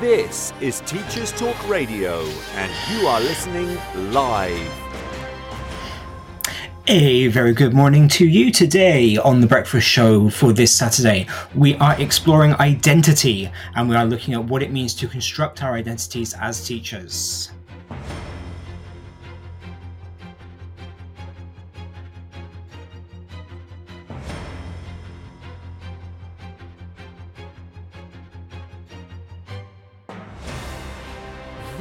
[0.00, 2.22] This is Teachers Talk Radio,
[2.54, 3.78] and you are listening
[4.12, 4.70] live.
[6.88, 11.28] A very good morning to you today on the Breakfast Show for this Saturday.
[11.54, 15.74] We are exploring identity and we are looking at what it means to construct our
[15.74, 17.52] identities as teachers.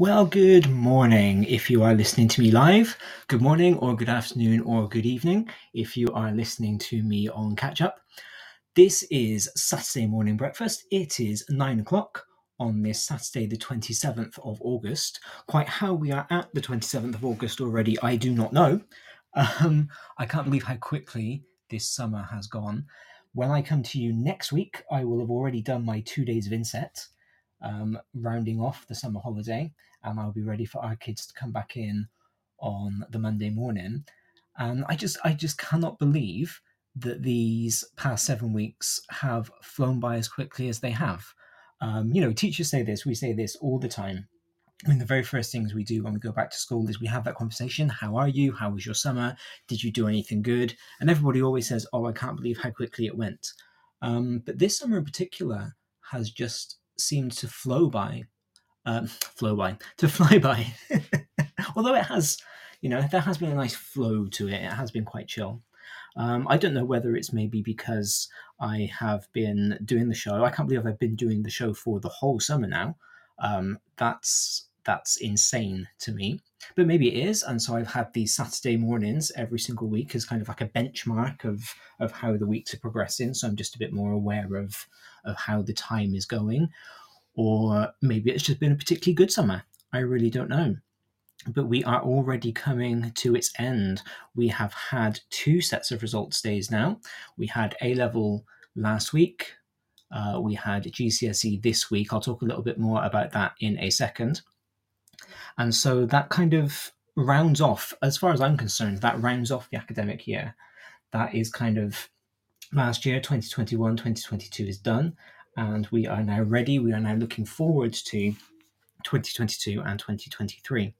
[0.00, 2.96] Well, good morning if you are listening to me live.
[3.28, 7.54] Good morning, or good afternoon, or good evening if you are listening to me on
[7.54, 8.00] catch up.
[8.74, 10.86] This is Saturday morning breakfast.
[10.90, 12.24] It is nine o'clock
[12.58, 15.20] on this Saturday, the 27th of August.
[15.46, 18.80] Quite how we are at the 27th of August already, I do not know.
[19.34, 22.86] Um, I can't believe how quickly this summer has gone.
[23.34, 26.46] When I come to you next week, I will have already done my two days
[26.46, 27.06] of inset
[27.62, 29.72] um, rounding off the summer holiday,
[30.04, 32.08] and I'll be ready for our kids to come back in
[32.58, 34.04] on the Monday morning.
[34.58, 36.60] And I just, I just cannot believe
[36.96, 41.24] that these past seven weeks have flown by as quickly as they have.
[41.80, 44.28] Um, you know, teachers say this, we say this all the time.
[44.84, 47.00] I mean, the very first things we do when we go back to school is
[47.00, 47.88] we have that conversation.
[47.88, 48.52] How are you?
[48.52, 49.36] How was your summer?
[49.68, 50.74] Did you do anything good?
[51.00, 53.46] And everybody always says, Oh, I can't believe how quickly it went.
[54.00, 55.76] Um, but this summer in particular
[56.10, 58.24] has just seemed to flow by,
[58.86, 60.74] um, flow by, to fly by.
[61.76, 62.38] Although it has,
[62.80, 64.54] you know, there has been a nice flow to it.
[64.54, 65.62] It has been quite chill.
[66.16, 68.28] Um, I don't know whether it's maybe because
[68.60, 70.44] I have been doing the show.
[70.44, 72.96] I can't believe I've been doing the show for the whole summer now.
[73.38, 76.40] Um, that's that's insane to me.
[76.74, 80.24] But maybe it is, and so I've had these Saturday mornings every single week as
[80.24, 83.34] kind of like a benchmark of of how the weeks are progressing.
[83.34, 84.86] So I'm just a bit more aware of
[85.24, 86.70] of how the time is going.
[87.34, 89.62] Or maybe it's just been a particularly good summer.
[89.92, 90.76] I really don't know.
[91.48, 94.02] But we are already coming to its end.
[94.34, 97.00] We have had two sets of results days now.
[97.38, 98.44] We had A level
[98.76, 99.54] last week,
[100.12, 102.12] uh, we had GCSE this week.
[102.12, 104.42] I'll talk a little bit more about that in a second.
[105.56, 109.68] And so that kind of rounds off, as far as I'm concerned, that rounds off
[109.70, 110.54] the academic year.
[111.12, 112.08] That is kind of
[112.72, 115.16] last year, 2021, 2022 is done.
[115.56, 116.78] And we are now ready.
[116.78, 118.32] We are now looking forward to
[119.04, 120.94] 2022 and 2023.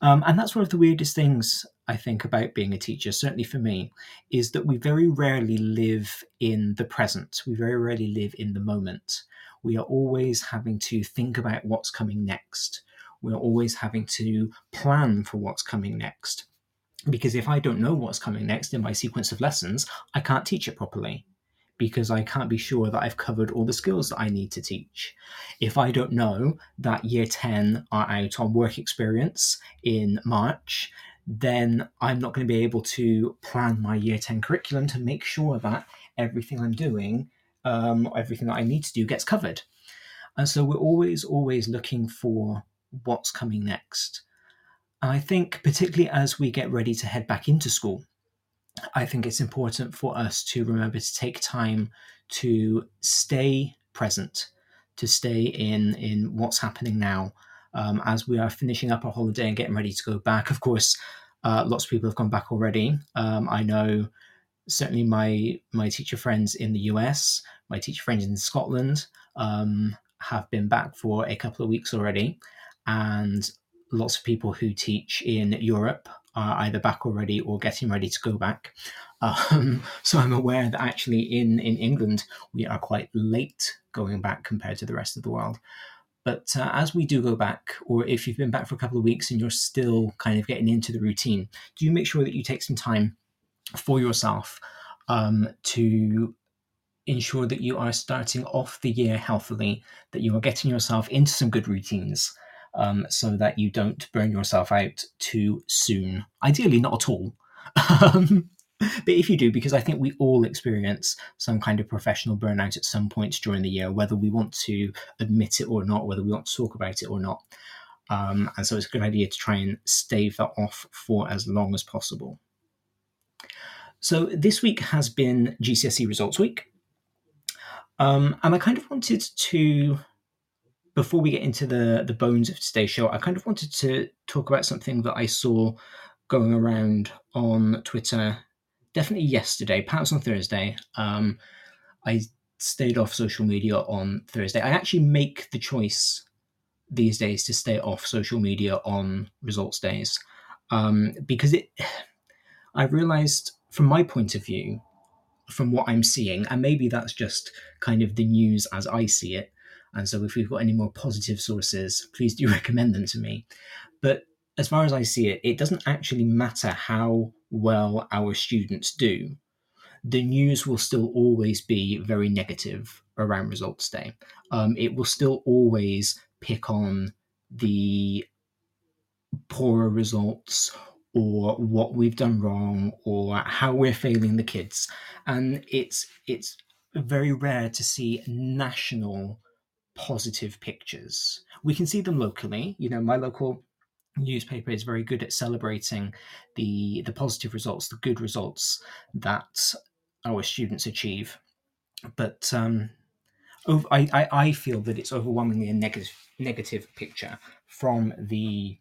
[0.00, 3.44] Um, and that's one of the weirdest things I think about being a teacher, certainly
[3.44, 3.90] for me,
[4.30, 7.42] is that we very rarely live in the present.
[7.46, 9.22] We very rarely live in the moment.
[9.62, 12.82] We are always having to think about what's coming next.
[13.22, 16.44] We're always having to plan for what's coming next.
[17.08, 20.44] Because if I don't know what's coming next in my sequence of lessons, I can't
[20.44, 21.26] teach it properly
[21.78, 24.62] because I can't be sure that I've covered all the skills that I need to
[24.62, 25.14] teach.
[25.60, 30.92] If I don't know that year 10 are out on work experience in March,
[31.26, 35.24] then I'm not going to be able to plan my year 10 curriculum to make
[35.24, 35.86] sure that
[36.18, 37.30] everything I'm doing,
[37.64, 39.62] um, everything that I need to do gets covered.
[40.36, 42.64] And so we're always, always looking for
[43.04, 44.22] what's coming next.
[45.02, 48.04] And I think, particularly as we get ready to head back into school,
[48.94, 51.90] I think it's important for us to remember to take time
[52.30, 54.48] to stay present,
[54.96, 57.32] to stay in in what's happening now.
[57.74, 60.60] Um, as we are finishing up our holiday and getting ready to go back, of
[60.60, 60.96] course,
[61.42, 62.98] uh, lots of people have gone back already.
[63.14, 64.08] Um, I know
[64.68, 69.06] certainly my my teacher friends in the US, my teacher friends in Scotland
[69.36, 72.38] um, have been back for a couple of weeks already,
[72.86, 73.50] and
[73.92, 78.20] lots of people who teach in Europe are either back already or getting ready to
[78.22, 78.74] go back.
[79.20, 84.44] Um, so I'm aware that actually in, in England, we are quite late going back
[84.44, 85.58] compared to the rest of the world.
[86.24, 88.98] But uh, as we do go back, or if you've been back for a couple
[88.98, 92.34] of weeks and you're still kind of getting into the routine, do make sure that
[92.34, 93.16] you take some time
[93.76, 94.58] for yourself
[95.08, 96.34] um, to
[97.06, 101.30] ensure that you are starting off the year healthily, that you are getting yourself into
[101.30, 102.34] some good routines,
[102.74, 106.24] um, so that you don't burn yourself out too soon.
[106.42, 107.34] Ideally, not at all.
[108.00, 108.50] Um,
[108.80, 112.76] but if you do, because I think we all experience some kind of professional burnout
[112.76, 116.22] at some point during the year, whether we want to admit it or not, whether
[116.22, 117.42] we want to talk about it or not.
[118.10, 121.46] Um, and so it's a good idea to try and stave that off for as
[121.46, 122.38] long as possible.
[124.00, 126.66] So this week has been GCSE results week.
[127.98, 129.98] Um, and I kind of wanted to,
[130.94, 134.08] before we get into the, the bones of today's show, I kind of wanted to
[134.26, 135.72] talk about something that I saw
[136.28, 138.38] going around on Twitter
[138.92, 140.76] definitely yesterday, perhaps on Thursday.
[140.96, 141.38] Um,
[142.06, 142.22] I
[142.58, 144.60] stayed off social media on Thursday.
[144.60, 146.24] I actually make the choice
[146.90, 150.18] these days to stay off social media on results days
[150.70, 151.70] um, because it.
[152.76, 154.80] I realized from my point of view,
[155.48, 159.36] from what I'm seeing, and maybe that's just kind of the news as I see
[159.36, 159.52] it.
[159.94, 163.46] And so, if we've got any more positive sources, please do recommend them to me.
[164.02, 164.22] But
[164.58, 169.36] as far as I see it, it doesn't actually matter how well our students do.
[170.04, 174.12] The news will still always be very negative around results day.
[174.50, 177.14] Um, it will still always pick on
[177.50, 178.24] the
[179.48, 180.76] poorer results
[181.14, 184.88] or what we've done wrong or how we're failing the kids
[185.26, 186.56] and it's it's
[186.94, 189.40] very rare to see national
[189.94, 193.62] positive pictures we can see them locally you know my local
[194.16, 196.14] newspaper is very good at celebrating
[196.56, 198.82] the the positive results, the good results
[199.14, 199.74] that
[200.24, 201.38] our students achieve.
[202.16, 202.90] But um,
[203.66, 208.78] I, I, I feel that it's overwhelmingly a negative negative picture from the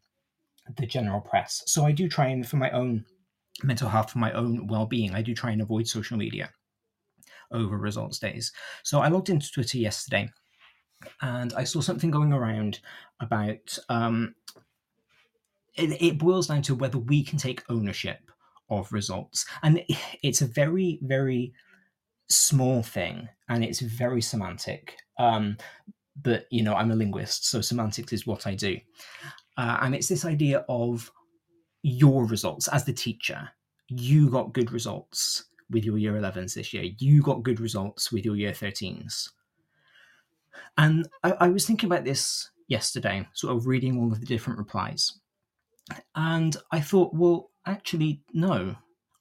[0.78, 1.64] the general press.
[1.66, 3.06] So I do try and for my own
[3.64, 6.50] mental health, for my own well being, I do try and avoid social media
[7.52, 8.52] over results days.
[8.84, 10.30] So I logged into Twitter yesterday
[11.22, 12.80] and I saw something going around
[13.20, 14.36] about um,
[15.76, 18.20] it, it boils down to whether we can take ownership
[18.70, 19.46] of results.
[19.62, 19.84] And
[20.24, 21.54] it's a very, very
[22.30, 24.98] small thing and it's very semantic.
[25.20, 25.58] Um,
[26.22, 28.78] but, you know, I'm a linguist, so semantics is what I do.
[29.58, 31.12] Uh, and it's this idea of
[31.82, 33.50] your results as the teacher.
[33.88, 38.26] You got good results with your year 11s this year, you got good results with
[38.26, 39.30] your year 13s.
[40.78, 44.60] And I, I was thinking about this yesterday, sort of reading all of the different
[44.60, 45.20] replies.
[46.16, 48.76] And I thought, well, actually, no,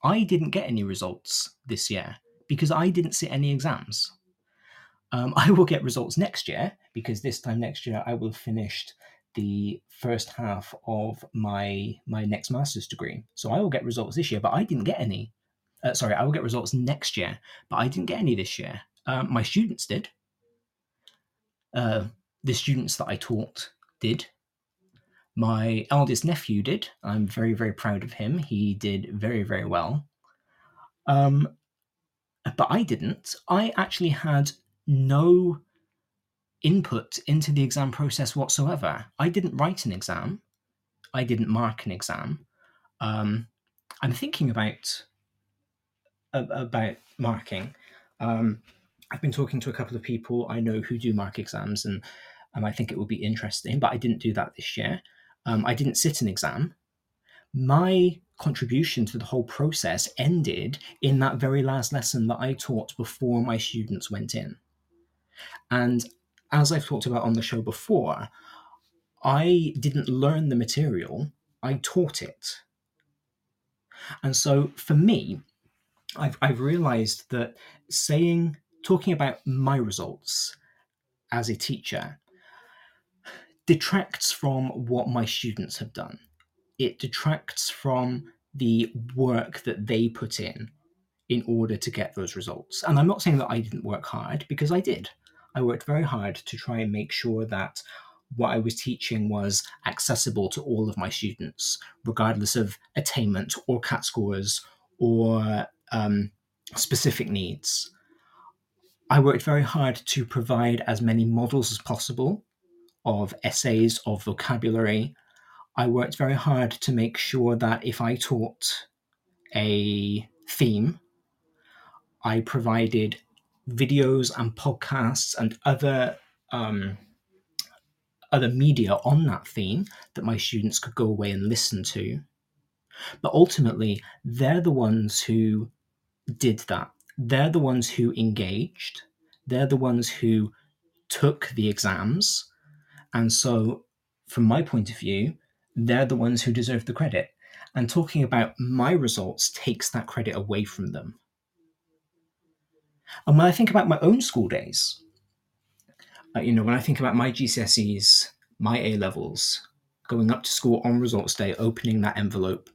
[0.05, 2.17] I didn't get any results this year
[2.49, 4.11] because I didn't sit any exams.
[5.13, 8.37] Um, I will get results next year because this time next year I will have
[8.37, 8.95] finished
[9.35, 13.25] the first half of my my next master's degree.
[13.35, 15.33] So I will get results this year, but I didn't get any.
[15.83, 17.39] Uh, sorry, I will get results next year,
[17.69, 18.81] but I didn't get any this year.
[19.07, 20.09] Um, my students did.
[21.75, 22.05] Uh,
[22.45, 23.71] the students that I taught
[24.01, 24.27] did.
[25.35, 26.89] My eldest nephew did.
[27.03, 28.39] I'm very, very proud of him.
[28.39, 30.07] He did very, very well.
[31.07, 31.49] Um,
[32.57, 33.35] but I didn't.
[33.49, 34.51] I actually had
[34.87, 35.61] no
[36.63, 39.05] input into the exam process whatsoever.
[39.19, 40.43] I didn't write an exam.
[41.15, 42.47] I didn't mark an exam.
[43.01, 43.47] Um,
[44.03, 45.05] I'm thinking about
[46.33, 47.75] about marking.
[48.21, 48.63] Um,
[49.13, 52.03] I've been talking to a couple of people I know who do mark exams, and
[52.55, 53.79] and I think it would be interesting.
[53.79, 55.03] But I didn't do that this year.
[55.47, 56.75] Um, I didn't sit an exam.
[57.55, 62.97] My contribution to the whole process ended in that very last lesson that I taught
[62.97, 64.57] before my students went in.
[65.71, 66.05] And
[66.51, 68.29] as I've talked about on the show before,
[69.23, 71.31] I didn't learn the material,
[71.63, 72.61] I taught it.
[74.23, 75.41] And so for me,
[76.17, 77.57] I've, I've realized that
[77.89, 80.57] saying, talking about my results
[81.31, 82.19] as a teacher
[83.67, 86.19] detracts from what my students have done.
[86.79, 88.25] It detracts from
[88.55, 90.69] the work that they put in
[91.29, 92.83] in order to get those results.
[92.83, 95.09] And I'm not saying that I didn't work hard because I did.
[95.55, 97.83] I worked very hard to try and make sure that
[98.37, 103.81] what I was teaching was accessible to all of my students, regardless of attainment or
[103.81, 104.65] CAT scores
[104.99, 106.31] or um,
[106.77, 107.91] specific needs.
[109.13, 112.47] I worked very hard to provide as many models as possible
[113.05, 115.15] of essays, of vocabulary.
[115.77, 118.87] I worked very hard to make sure that if I taught
[119.55, 120.99] a theme,
[122.25, 123.19] I provided
[123.69, 126.17] videos and podcasts and other
[126.51, 126.97] um,
[128.33, 132.19] other media on that theme that my students could go away and listen to.
[133.21, 135.71] But ultimately, they're the ones who
[136.39, 136.93] did that.
[137.19, 139.03] They're the ones who engaged.
[139.47, 140.53] They're the ones who
[141.09, 142.53] took the exams
[143.15, 143.85] and so
[144.29, 145.35] from my point of view,
[145.77, 147.31] they're the ones who deserve the credit.
[147.75, 151.19] And talking about my results takes that credit away from them.
[153.27, 155.03] And when I think about my own school days,
[156.37, 158.29] uh, you know, when I think about my GCSEs,
[158.59, 159.69] my A levels,
[160.09, 162.71] going up to school on results day, opening that envelope,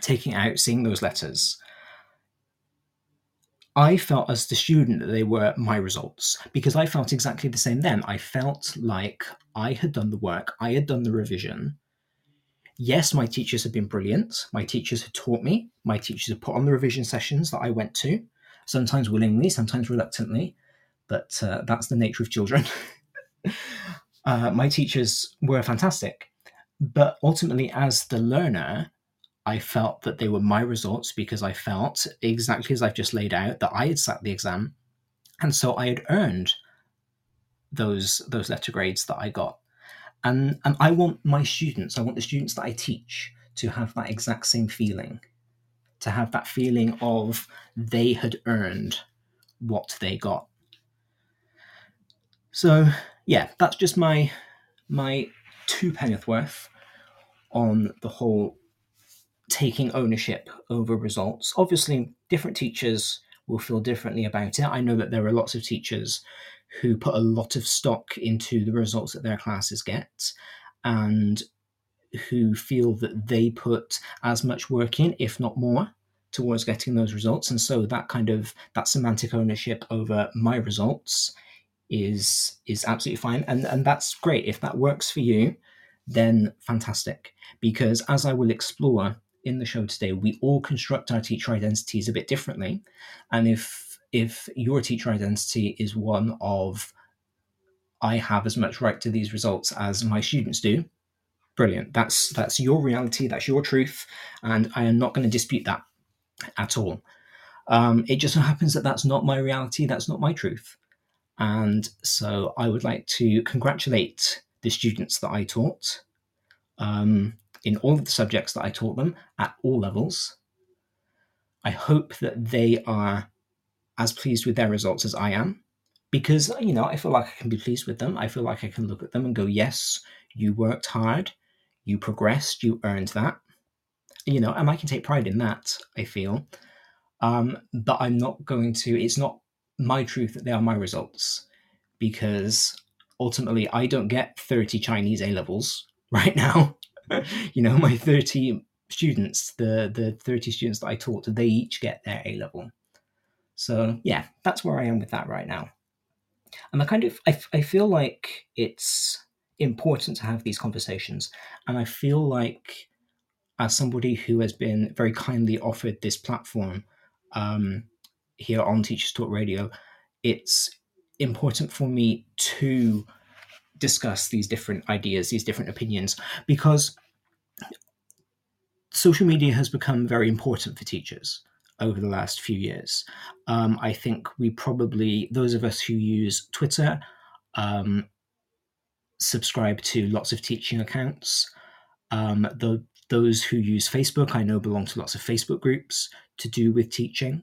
[0.00, 1.56] taking out, seeing those letters,
[3.76, 7.58] I felt as the student that they were my results because I felt exactly the
[7.58, 8.02] same then.
[8.04, 9.24] I felt like
[9.56, 11.76] I had done the work, I had done the revision.
[12.76, 14.46] Yes, my teachers had been brilliant.
[14.52, 15.70] My teachers had taught me.
[15.84, 18.20] My teachers had put on the revision sessions that I went to,
[18.66, 20.56] sometimes willingly, sometimes reluctantly,
[21.08, 22.64] but uh, that's the nature of children.
[24.24, 26.30] uh, my teachers were fantastic.
[26.80, 28.90] But ultimately, as the learner,
[29.46, 33.34] I felt that they were my results because I felt exactly as I've just laid
[33.34, 34.74] out that I had sat the exam,
[35.40, 36.54] and so I had earned
[37.70, 39.58] those those letter grades that I got.
[40.22, 43.92] And and I want my students, I want the students that I teach to have
[43.94, 45.20] that exact same feeling,
[46.00, 47.46] to have that feeling of
[47.76, 49.00] they had earned
[49.60, 50.46] what they got.
[52.52, 52.86] So
[53.26, 54.30] yeah, that's just my
[54.88, 55.28] my
[55.66, 56.68] two penneth worth
[57.50, 58.56] on the whole
[59.50, 61.52] taking ownership over results.
[61.56, 64.64] Obviously, different teachers will feel differently about it.
[64.64, 66.22] I know that there are lots of teachers
[66.80, 70.32] who put a lot of stock into the results that their classes get
[70.84, 71.42] and
[72.28, 75.90] who feel that they put as much work in, if not more,
[76.32, 77.50] towards getting those results.
[77.50, 81.32] And so that kind of that semantic ownership over my results
[81.90, 83.44] is is absolutely fine.
[83.46, 84.46] And and that's great.
[84.46, 85.54] If that works for you,
[86.06, 87.34] then fantastic.
[87.60, 92.08] Because as I will explore in the show today, we all construct our teacher identities
[92.08, 92.82] a bit differently.
[93.32, 96.92] And if if your teacher identity is one of
[98.00, 100.84] I have as much right to these results as my students do,
[101.56, 101.92] brilliant.
[101.92, 104.06] That's that's your reality, that's your truth,
[104.42, 105.82] and I am not going to dispute that
[106.58, 107.02] at all.
[107.68, 110.76] Um, it just so happens that that's not my reality, that's not my truth.
[111.38, 116.02] And so I would like to congratulate the students that I taught.
[116.78, 120.36] Um, in all of the subjects that I taught them at all levels.
[121.64, 123.30] I hope that they are
[123.98, 125.64] as pleased with their results as I am
[126.10, 128.18] because, you know, I feel like I can be pleased with them.
[128.18, 130.00] I feel like I can look at them and go, yes,
[130.34, 131.32] you worked hard,
[131.84, 133.36] you progressed, you earned that.
[134.26, 136.46] You know, and I can take pride in that, I feel.
[137.20, 139.38] Um, but I'm not going to, it's not
[139.78, 141.46] my truth that they are my results
[141.98, 142.76] because
[143.20, 146.76] ultimately I don't get 30 Chinese A levels right now.
[147.52, 152.02] you know, my 30 students, the the 30 students that I taught, they each get
[152.04, 152.70] their A level.
[153.56, 155.68] So yeah, that's where I am with that right now.
[156.72, 159.24] And I kind of I, I feel like it's
[159.58, 161.30] important to have these conversations,
[161.66, 162.88] and I feel like
[163.58, 166.84] as somebody who has been very kindly offered this platform
[167.32, 167.84] um,
[168.36, 169.70] here on Teachers Talk Radio,
[170.24, 170.70] it's
[171.20, 173.06] important for me to
[173.78, 176.16] discuss these different ideas, these different opinions,
[176.46, 176.96] because
[178.92, 181.42] social media has become very important for teachers
[181.80, 183.04] over the last few years.
[183.48, 187.00] Um, I think we probably, those of us who use Twitter,
[187.56, 188.08] um,
[189.18, 191.50] subscribe to lots of teaching accounts.
[192.10, 196.48] Um, the, those who use Facebook, I know, belong to lots of Facebook groups to
[196.48, 197.42] do with teaching.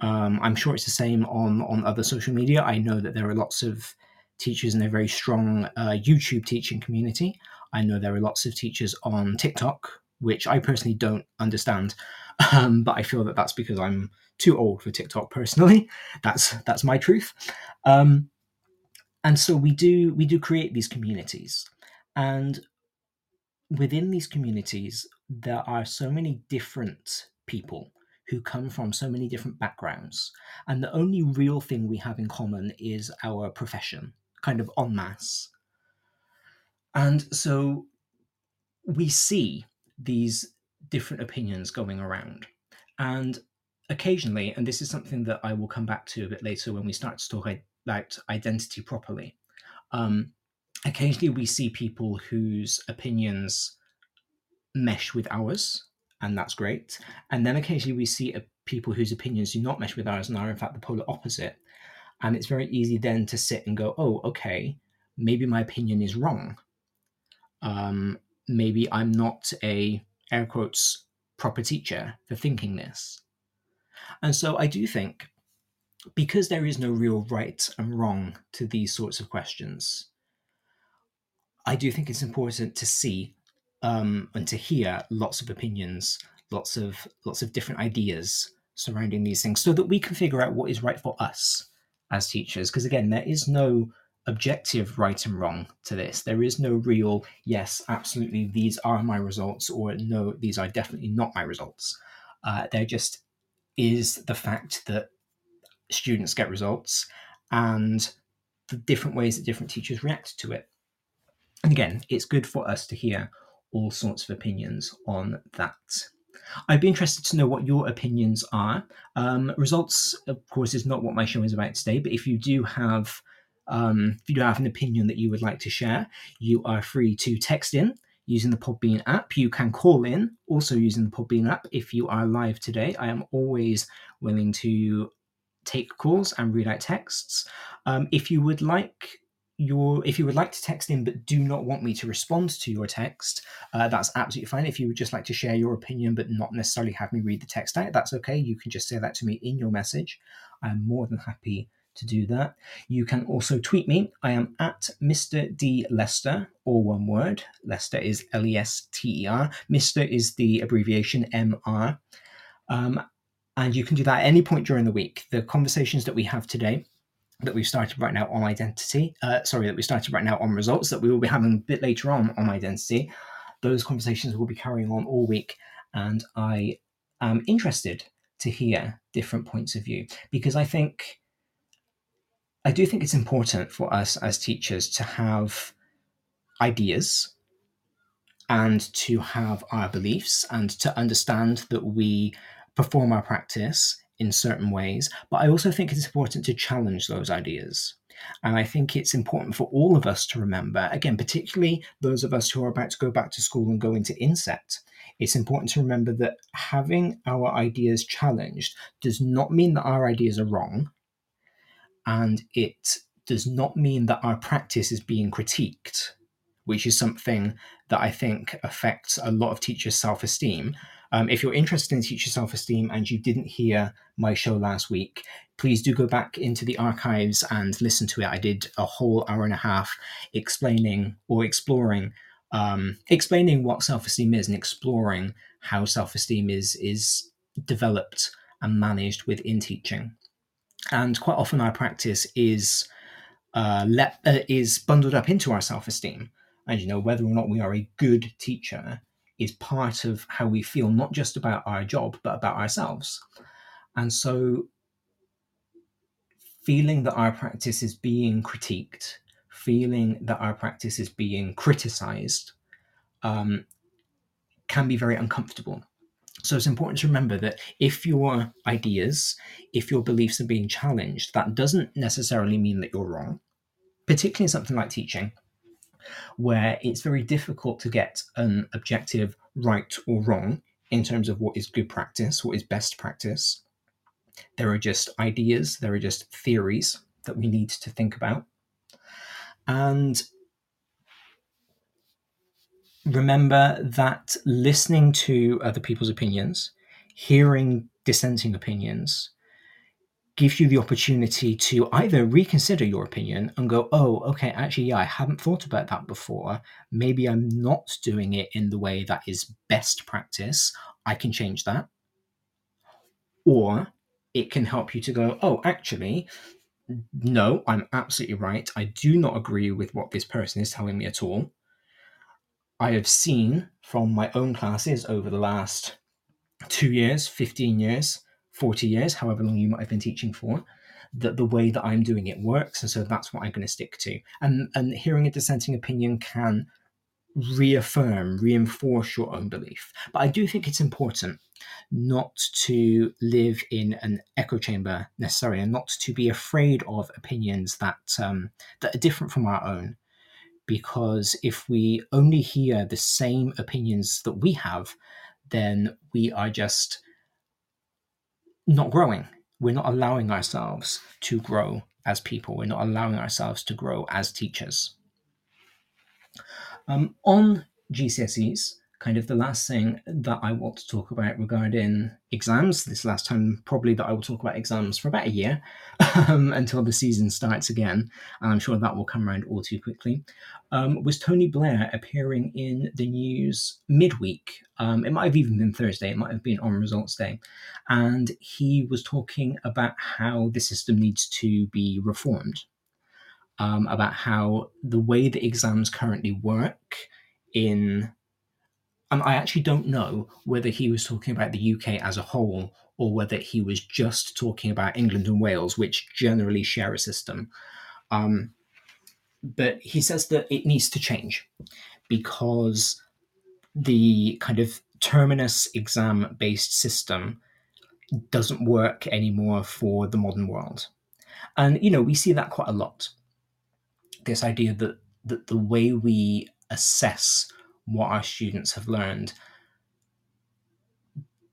[0.00, 2.62] Um, I'm sure it's the same on on other social media.
[2.62, 3.94] I know that there are lots of
[4.42, 7.38] teachers in a very strong uh, YouTube teaching community.
[7.72, 11.94] I know there are lots of teachers on TikTok, which I personally don't understand,
[12.52, 15.88] um, but I feel that that's because I'm too old for TikTok personally.
[16.24, 17.32] That's that's my truth.
[17.84, 18.30] Um,
[19.22, 21.68] and so we do we do create these communities,
[22.16, 22.58] and
[23.70, 27.92] within these communities there are so many different people
[28.28, 30.32] who come from so many different backgrounds,
[30.66, 34.94] and the only real thing we have in common is our profession kind of en
[34.94, 35.48] masse.
[36.94, 37.86] And so
[38.86, 39.64] we see
[39.98, 40.54] these
[40.90, 42.46] different opinions going around.
[42.98, 43.38] And
[43.88, 46.84] occasionally, and this is something that I will come back to a bit later when
[46.84, 47.48] we start to talk
[47.86, 49.36] about identity properly,
[49.92, 50.32] um,
[50.84, 53.76] occasionally we see people whose opinions
[54.74, 55.84] mesh with ours,
[56.20, 56.98] and that's great.
[57.30, 60.38] And then occasionally we see a, people whose opinions do not mesh with ours and
[60.38, 61.56] are in fact the polar opposite.
[62.22, 64.76] And it's very easy then to sit and go, oh, okay,
[65.16, 66.56] maybe my opinion is wrong.
[67.60, 71.04] Um, maybe I'm not a, air quotes,
[71.36, 73.20] proper teacher for thinking this.
[74.22, 75.26] And so I do think
[76.14, 80.06] because there is no real right and wrong to these sorts of questions,
[81.66, 83.34] I do think it's important to see
[83.82, 86.18] um, and to hear lots of opinions,
[86.50, 90.54] lots of lots of different ideas surrounding these things, so that we can figure out
[90.54, 91.68] what is right for us
[92.12, 92.70] as teachers.
[92.70, 93.90] Because again, there is no
[94.26, 96.22] objective right and wrong to this.
[96.22, 101.08] There is no real yes, absolutely, these are my results, or no, these are definitely
[101.08, 101.98] not my results.
[102.44, 103.18] Uh, there just
[103.76, 105.08] is the fact that
[105.90, 107.06] students get results
[107.50, 108.12] and
[108.68, 110.68] the different ways that different teachers react to it.
[111.64, 113.30] And again, it's good for us to hear
[113.72, 115.74] all sorts of opinions on that.
[116.68, 118.84] I'd be interested to know what your opinions are.
[119.16, 122.38] Um, results, of course, is not what my show is about today, but if you
[122.38, 123.20] do have
[123.68, 126.08] um, if you do have an opinion that you would like to share,
[126.40, 127.94] you are free to text in
[128.26, 129.36] using the Podbean app.
[129.36, 132.94] You can call in also using the Podbean app if you are live today.
[132.96, 133.86] I am always
[134.20, 135.10] willing to
[135.64, 137.48] take calls and read out texts.
[137.86, 139.18] Um, if you would like
[139.62, 142.50] your if you would like to text in but do not want me to respond
[142.50, 143.42] to your text
[143.72, 146.52] uh, that's absolutely fine if you would just like to share your opinion but not
[146.52, 149.24] necessarily have me read the text out that's okay you can just say that to
[149.24, 150.20] me in your message
[150.62, 152.54] i'm more than happy to do that.
[152.88, 154.12] You can also tweet me.
[154.22, 155.54] I am at Mr.
[155.56, 157.44] D Lester, all one word.
[157.64, 159.50] Lester is L E S T E R.
[159.70, 160.06] Mr.
[160.08, 161.98] is the abbreviation M R.
[162.68, 163.02] Um,
[163.56, 165.26] and you can do that at any point during the week.
[165.30, 166.86] The conversations that we have today,
[167.42, 170.52] that we've started right now on identity, uh, sorry, that we started right now on
[170.52, 173.10] results, that we will be having a bit later on on identity,
[173.62, 175.56] those conversations will be carrying on all week.
[175.94, 176.78] And I
[177.20, 178.04] am interested
[178.40, 181.20] to hear different points of view because I think
[182.64, 185.72] I do think it's important for us as teachers to have
[186.60, 187.34] ideas
[188.48, 192.34] and to have our beliefs and to understand that we
[192.74, 195.10] perform our practice in certain ways.
[195.30, 197.94] But I also think it's important to challenge those ideas.
[198.42, 202.32] And I think it's important for all of us to remember, again, particularly those of
[202.32, 204.78] us who are about to go back to school and go into inset,
[205.18, 210.38] it's important to remember that having our ideas challenged does not mean that our ideas
[210.38, 210.90] are wrong
[212.06, 216.10] and it does not mean that our practice is being critiqued,
[216.64, 217.54] which is something
[217.88, 220.76] that I think affects a lot of teachers' self esteem.
[221.12, 224.90] Um, if you're interested in teacher self esteem and you didn't hear my show last
[224.90, 225.22] week,
[225.58, 228.28] please do go back into the archives and listen to it.
[228.28, 229.96] I did a whole hour and a half
[230.32, 232.12] explaining or exploring.
[232.52, 237.30] Um, explaining what self-esteem is and exploring how self-esteem is is
[237.64, 240.16] developed and managed within teaching
[240.90, 242.88] and quite often our practice is
[243.54, 246.30] uh, let, uh, is bundled up into our self-esteem
[246.66, 249.00] and you know whether or not we are a good teacher
[249.38, 253.20] is part of how we feel not just about our job but about ourselves.
[253.96, 254.68] And so
[256.62, 259.16] feeling that our practice is being critiqued
[259.62, 262.52] feeling that our practice is being criticized
[263.22, 263.64] um,
[264.66, 265.82] can be very uncomfortable.
[266.42, 269.36] So it's important to remember that if your ideas,
[269.72, 273.38] if your beliefs are being challenged, that doesn't necessarily mean that you're wrong,
[274.06, 275.30] particularly in something like teaching,
[276.36, 281.56] where it's very difficult to get an objective right or wrong in terms of what
[281.56, 283.62] is good practice, what is best practice.
[284.56, 288.44] There are just ideas, there are just theories that we need to think about.
[289.66, 290.22] And
[293.06, 296.72] remember that listening to other people's opinions,
[297.14, 299.30] hearing dissenting opinions,
[300.36, 304.98] gives you the opportunity to either reconsider your opinion and go, oh, okay, actually, yeah,
[304.98, 306.60] I haven't thought about that before.
[306.90, 310.72] Maybe I'm not doing it in the way that is best practice.
[311.04, 311.88] I can change that.
[313.44, 313.88] Or
[314.32, 316.28] it can help you to go, oh, actually,
[317.12, 318.68] no, I'm absolutely right.
[318.74, 321.52] I do not agree with what this person is telling me at all.
[322.80, 325.98] I have seen from my own classes over the last
[326.68, 328.20] two years, 15 years,
[328.52, 330.64] 40 years, however long you might have been teaching for,
[331.14, 332.82] that the way that I'm doing it works.
[332.82, 334.18] And so that's what I'm going to stick to.
[334.40, 336.66] And, and hearing a dissenting opinion can
[337.34, 339.92] reaffirm, reinforce your own belief.
[340.12, 341.40] But I do think it's important
[341.90, 347.78] not to live in an echo chamber necessarily, and not to be afraid of opinions
[347.78, 349.96] that um, that are different from our own
[350.66, 354.94] because if we only hear the same opinions that we have,
[355.50, 357.00] then we are just
[358.66, 359.26] not growing.
[359.60, 362.56] We're not allowing ourselves to grow as people.
[362.56, 364.96] We're not allowing ourselves to grow as teachers.
[366.88, 372.12] Um, on GCSEs kind of the last thing that I want to talk about regarding
[372.30, 375.60] exams, this last time probably that I will talk about exams for about a year
[376.28, 378.08] um, until the season starts again,
[378.40, 380.22] and I'm sure that will come around all too quickly,
[380.70, 384.52] um, was Tony Blair appearing in the news midweek.
[384.78, 387.40] Um, it might have even been Thursday, it might have been on results day.
[387.88, 392.62] And he was talking about how the system needs to be reformed.
[393.58, 396.96] Um, about how the way that exams currently work
[397.54, 398.10] in
[399.12, 402.72] um, I actually don't know whether he was talking about the UK as a whole
[402.96, 407.50] or whether he was just talking about England and Wales, which generally share a system.
[408.10, 408.52] Um,
[409.42, 411.46] but he says that it needs to change
[412.08, 413.02] because
[413.74, 417.42] the kind of terminus exam based system
[418.30, 420.86] doesn't work anymore for the modern world.
[421.58, 423.10] And, you know, we see that quite a lot.
[424.24, 424.96] This idea that,
[425.26, 427.52] that the way we assess
[427.86, 429.32] what our students have learned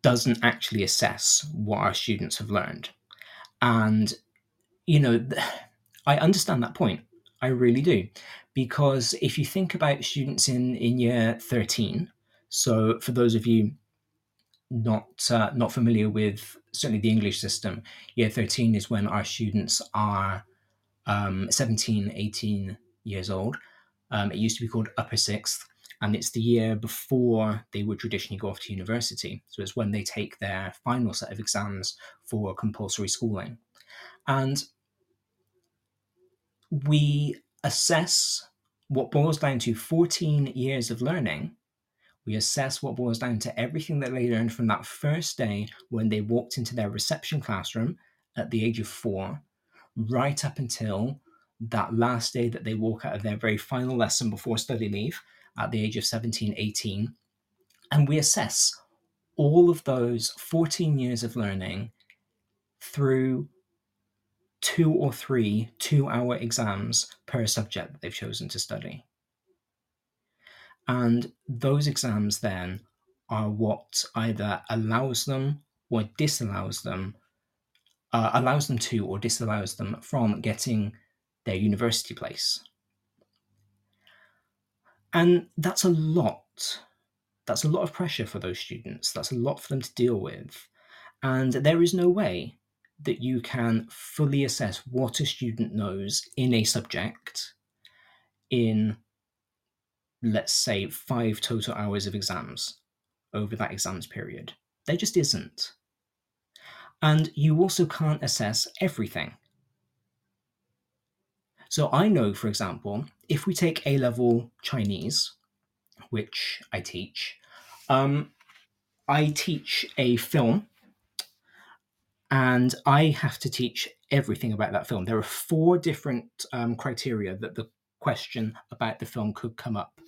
[0.01, 2.89] doesn't actually assess what our students have learned.
[3.61, 4.13] And,
[4.85, 5.25] you know,
[6.05, 7.01] I understand that point.
[7.41, 8.07] I really do.
[8.53, 12.11] Because if you think about students in, in year 13,
[12.49, 13.73] so for those of you
[14.71, 17.83] not uh, not familiar with certainly the English system,
[18.15, 20.43] year 13 is when our students are
[21.05, 23.57] um, 17, 18 years old.
[24.11, 25.68] Um, it used to be called upper sixth
[26.01, 29.43] and it's the year before they would traditionally go off to university.
[29.47, 33.57] So it's when they take their final set of exams for compulsory schooling.
[34.27, 34.63] And
[36.71, 38.47] we assess
[38.87, 41.55] what boils down to 14 years of learning.
[42.25, 46.09] We assess what boils down to everything that they learned from that first day when
[46.09, 47.97] they walked into their reception classroom
[48.37, 49.41] at the age of four,
[49.95, 51.19] right up until
[51.59, 55.19] that last day that they walk out of their very final lesson before study leave
[55.57, 57.13] at the age of 17, 18.
[57.91, 58.71] And we assess
[59.35, 61.91] all of those 14 years of learning
[62.81, 63.47] through
[64.61, 69.05] two or three two hour exams per subject that they've chosen to study.
[70.87, 72.81] And those exams then
[73.29, 77.15] are what either allows them or disallows them,
[78.11, 80.93] uh, allows them to or disallows them from getting
[81.45, 82.59] their university place.
[85.13, 86.81] And that's a lot.
[87.47, 89.11] That's a lot of pressure for those students.
[89.11, 90.67] That's a lot for them to deal with.
[91.23, 92.59] And there is no way
[93.01, 97.53] that you can fully assess what a student knows in a subject
[98.49, 98.97] in,
[100.21, 102.79] let's say, five total hours of exams
[103.33, 104.53] over that exams period.
[104.85, 105.73] There just isn't.
[107.01, 109.33] And you also can't assess everything.
[111.69, 115.33] So I know, for example, if we take A level Chinese,
[116.09, 117.37] which I teach,
[117.89, 118.31] um,
[119.07, 120.67] I teach a film
[122.31, 125.05] and I have to teach everything about that film.
[125.05, 129.99] There are four different um, criteria that the question about the film could come up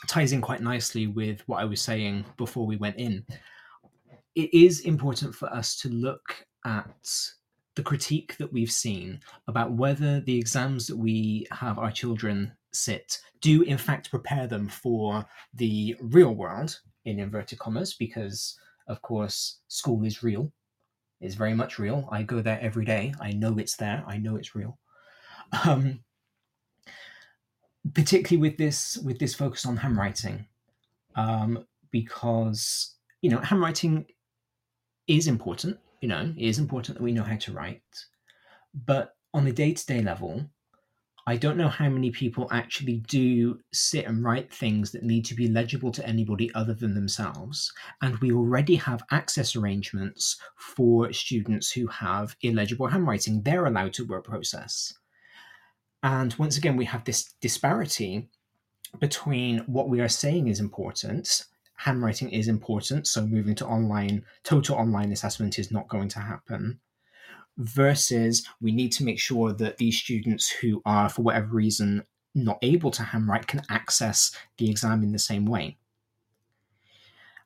[0.08, 3.26] ties in quite nicely with what I was saying before we went in.
[4.36, 7.10] It is important for us to look at
[7.76, 13.20] the critique that we've seen about whether the exams that we have our children sit
[13.42, 19.60] do in fact prepare them for the real world in inverted commas because of course
[19.68, 20.52] school is real.
[21.22, 22.08] Is very much real.
[22.12, 23.14] I go there every day.
[23.20, 24.06] I know it's there.
[24.08, 24.78] I know it's real.
[25.66, 26.00] Um,
[27.94, 30.46] particularly with this with this focus on handwriting
[31.16, 34.06] um, because you know handwriting
[35.08, 37.82] is important you know it is important that we know how to write
[38.86, 40.46] but on the day-to-day level
[41.30, 45.36] I don't know how many people actually do sit and write things that need to
[45.36, 47.72] be legible to anybody other than themselves.
[48.02, 53.44] And we already have access arrangements for students who have illegible handwriting.
[53.44, 54.92] They're allowed to word process.
[56.02, 58.28] And once again, we have this disparity
[59.00, 61.46] between what we are saying is important.
[61.76, 66.80] Handwriting is important, so moving to online, total online assessment is not going to happen
[67.60, 72.04] versus we need to make sure that these students who are, for whatever reason,
[72.34, 75.78] not able to handwrite can access the exam in the same way.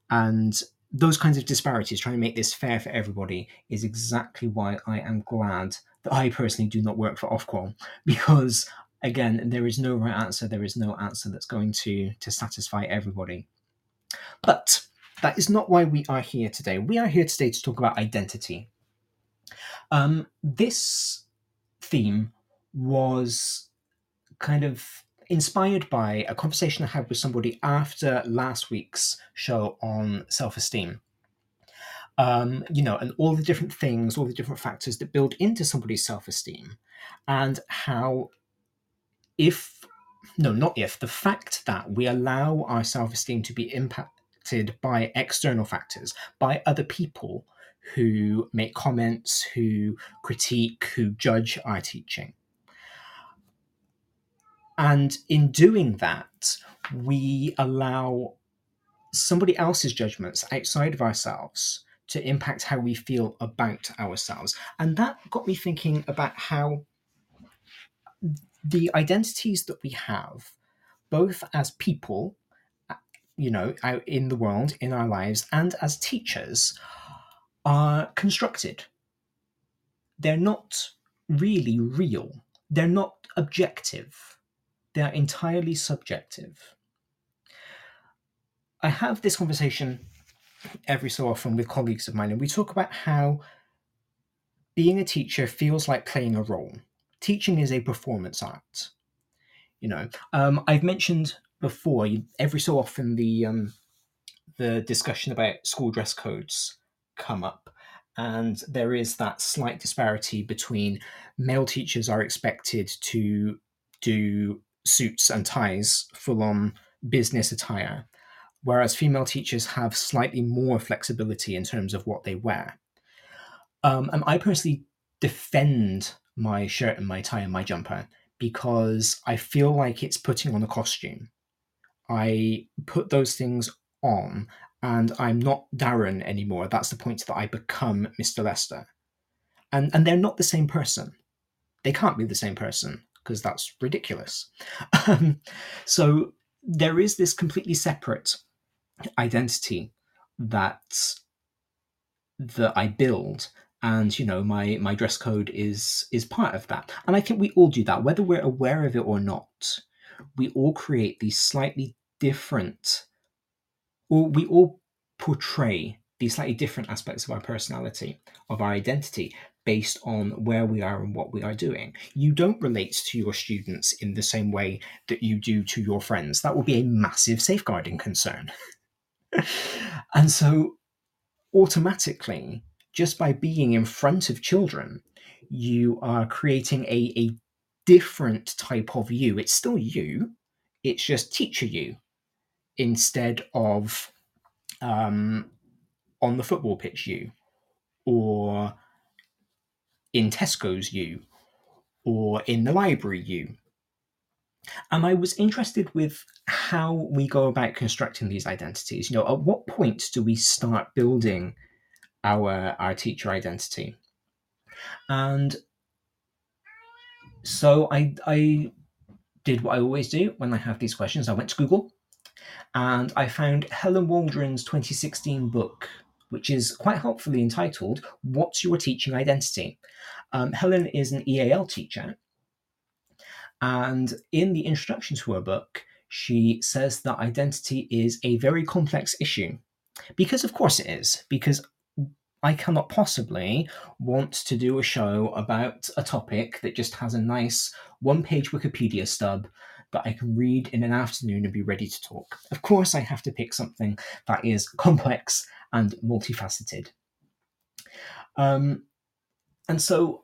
[0.10, 0.62] And
[0.92, 5.00] those kinds of disparities, trying to make this fair for everybody, is exactly why I
[5.00, 7.74] am glad that I personally do not work for Ofqual,
[8.06, 8.70] because
[9.02, 12.86] again, there is no right answer, there is no answer that's going to, to satisfy
[12.86, 13.48] everybody.
[14.44, 14.86] But
[15.22, 16.78] that is not why we are here today.
[16.78, 18.70] We are here today to talk about identity.
[19.92, 21.24] Um, this
[21.82, 22.32] theme
[22.74, 23.70] was
[24.40, 30.26] kind of inspired by a conversation I had with somebody after last week's show on
[30.30, 31.02] self esteem.
[32.18, 35.66] Um, you know, and all the different things, all the different factors that build into
[35.66, 36.78] somebody's self esteem,
[37.28, 38.30] and how,
[39.38, 39.80] if,
[40.38, 45.12] no, not if, the fact that we allow our self esteem to be impacted by
[45.16, 47.46] external factors, by other people,
[47.96, 52.34] who make comments, who critique, who judge our teaching.
[54.78, 56.58] And in doing that,
[56.94, 58.36] we allow
[59.14, 64.56] somebody else's judgments outside of ourselves to impact how we feel about ourselves.
[64.80, 66.86] And that got me thinking about how
[68.64, 70.52] the identities that we have,
[71.10, 72.36] both as people,
[73.38, 76.78] you know, out in the world, in our lives, and as teachers,
[77.66, 78.86] are constructed.
[80.20, 80.90] They're not
[81.30, 82.44] really real.
[82.70, 84.38] they're not objective,
[84.94, 86.76] they are entirely subjective.
[88.82, 90.00] I have this conversation
[90.88, 93.42] every so often with colleagues of mine, and we talk about how
[94.76, 96.72] being a teacher feels like playing a role.
[97.20, 98.90] Teaching is a performance art.
[99.82, 102.08] You know, um, I've mentioned before
[102.40, 103.74] every so often the um,
[104.58, 106.78] the discussion about school dress codes
[107.16, 107.70] come up,
[108.18, 111.00] and there is that slight disparity between
[111.38, 113.60] male teachers are expected to
[114.02, 116.74] do suits and ties, full on
[117.10, 118.08] business attire,
[118.64, 122.80] whereas female teachers have slightly more flexibility in terms of what they wear.
[123.84, 124.84] Um, and I personally
[125.20, 128.08] defend my shirt and my tie and my jumper
[128.40, 131.30] because I feel like it's putting on a costume.
[132.10, 133.70] I put those things
[134.02, 134.48] on
[134.84, 136.68] and I'm not Darren anymore.
[136.68, 138.44] That's the point that I become Mr.
[138.44, 138.86] Lester.
[139.72, 141.14] And and they're not the same person.
[141.84, 144.50] They can't be the same person because that's ridiculous.
[145.08, 145.42] Um,
[145.86, 148.38] so there is this completely separate
[149.18, 149.92] identity
[150.40, 150.82] that
[152.40, 153.50] that I build
[153.82, 157.40] and you know my my dress code is is part of that and i think
[157.40, 159.50] we all do that whether we're aware of it or not
[160.38, 163.06] we all create these slightly different
[164.14, 164.80] or we all
[165.18, 169.36] portray these slightly different aspects of our personality of our identity
[169.66, 171.96] based on where we are and what we are doing.
[172.14, 176.00] You don't relate to your students in the same way that you do to your
[176.00, 176.42] friends.
[176.42, 178.52] That will be a massive safeguarding concern.
[180.16, 180.76] And so
[181.56, 185.02] automatically just by being in front of children,
[185.50, 187.32] you are creating a, a
[187.88, 189.40] different type of you.
[189.40, 190.34] It's still you,
[190.84, 191.96] it's just teacher you
[192.78, 194.12] instead of
[194.82, 195.50] um,
[196.22, 197.32] on the football pitch you
[198.06, 198.74] or
[200.14, 201.22] in Tesco's you
[202.04, 203.56] or in the library you.
[204.92, 209.10] And I was interested with how we go about constructing these identities.
[209.10, 211.56] You know, at what point do we start building
[212.24, 213.96] our our teacher identity
[215.10, 215.56] and
[217.44, 218.72] so i i
[219.44, 221.92] did what i always do when i have these questions i went to google
[222.76, 225.90] and i found helen waldron's 2016 book
[226.34, 229.78] which is quite helpfully entitled what's your teaching identity?
[230.32, 232.18] Um, helen is an eal teacher.
[233.62, 239.16] And in the introduction to her book she says that identity is a very complex
[239.22, 239.58] issue.
[240.16, 241.24] Because of course it is.
[241.30, 241.64] Because
[242.42, 243.70] I cannot possibly
[244.00, 248.50] want to do a show about a topic that just has a nice one page
[248.52, 249.48] Wikipedia stub
[249.94, 252.38] that I can read in an afternoon and be ready to talk.
[252.52, 256.90] Of course, I have to pick something that is complex and multifaceted.
[258.36, 258.84] Um,
[259.70, 260.22] and so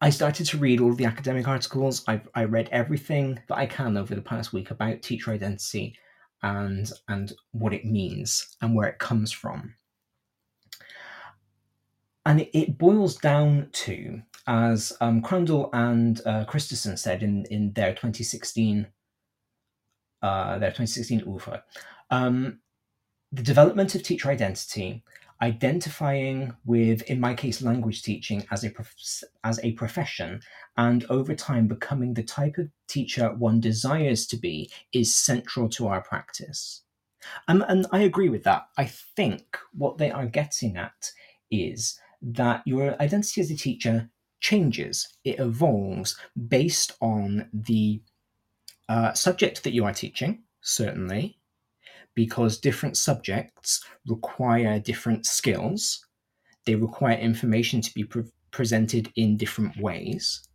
[0.00, 2.02] I started to read all of the academic articles.
[2.08, 5.96] I've I read everything that I can over the past week about teacher identity
[6.42, 9.74] and and what it means and where it comes from
[12.24, 15.22] and it, it, boils down to, as um,
[15.72, 18.86] and uh, Christensen said in, in their 2016
[20.22, 21.64] uh, their 2016 UFA,
[22.10, 22.60] um,
[23.32, 25.02] the development of teacher identity,
[25.40, 30.40] identifying with, in my case, language teaching as a prof- as a profession,
[30.76, 35.88] and over time becoming the type of teacher one desires to be, is central to
[35.88, 36.82] our practice.
[37.48, 38.68] Um, and I agree with that.
[38.76, 41.10] I think what they are getting at
[41.50, 44.08] is that your identity as a teacher
[44.42, 46.18] changes, it evolves
[46.48, 48.02] based on the
[48.88, 51.38] uh, subject that you are teaching, certainly,
[52.14, 56.04] because different subjects require different skills.
[56.66, 60.46] They require information to be pre- presented in different ways.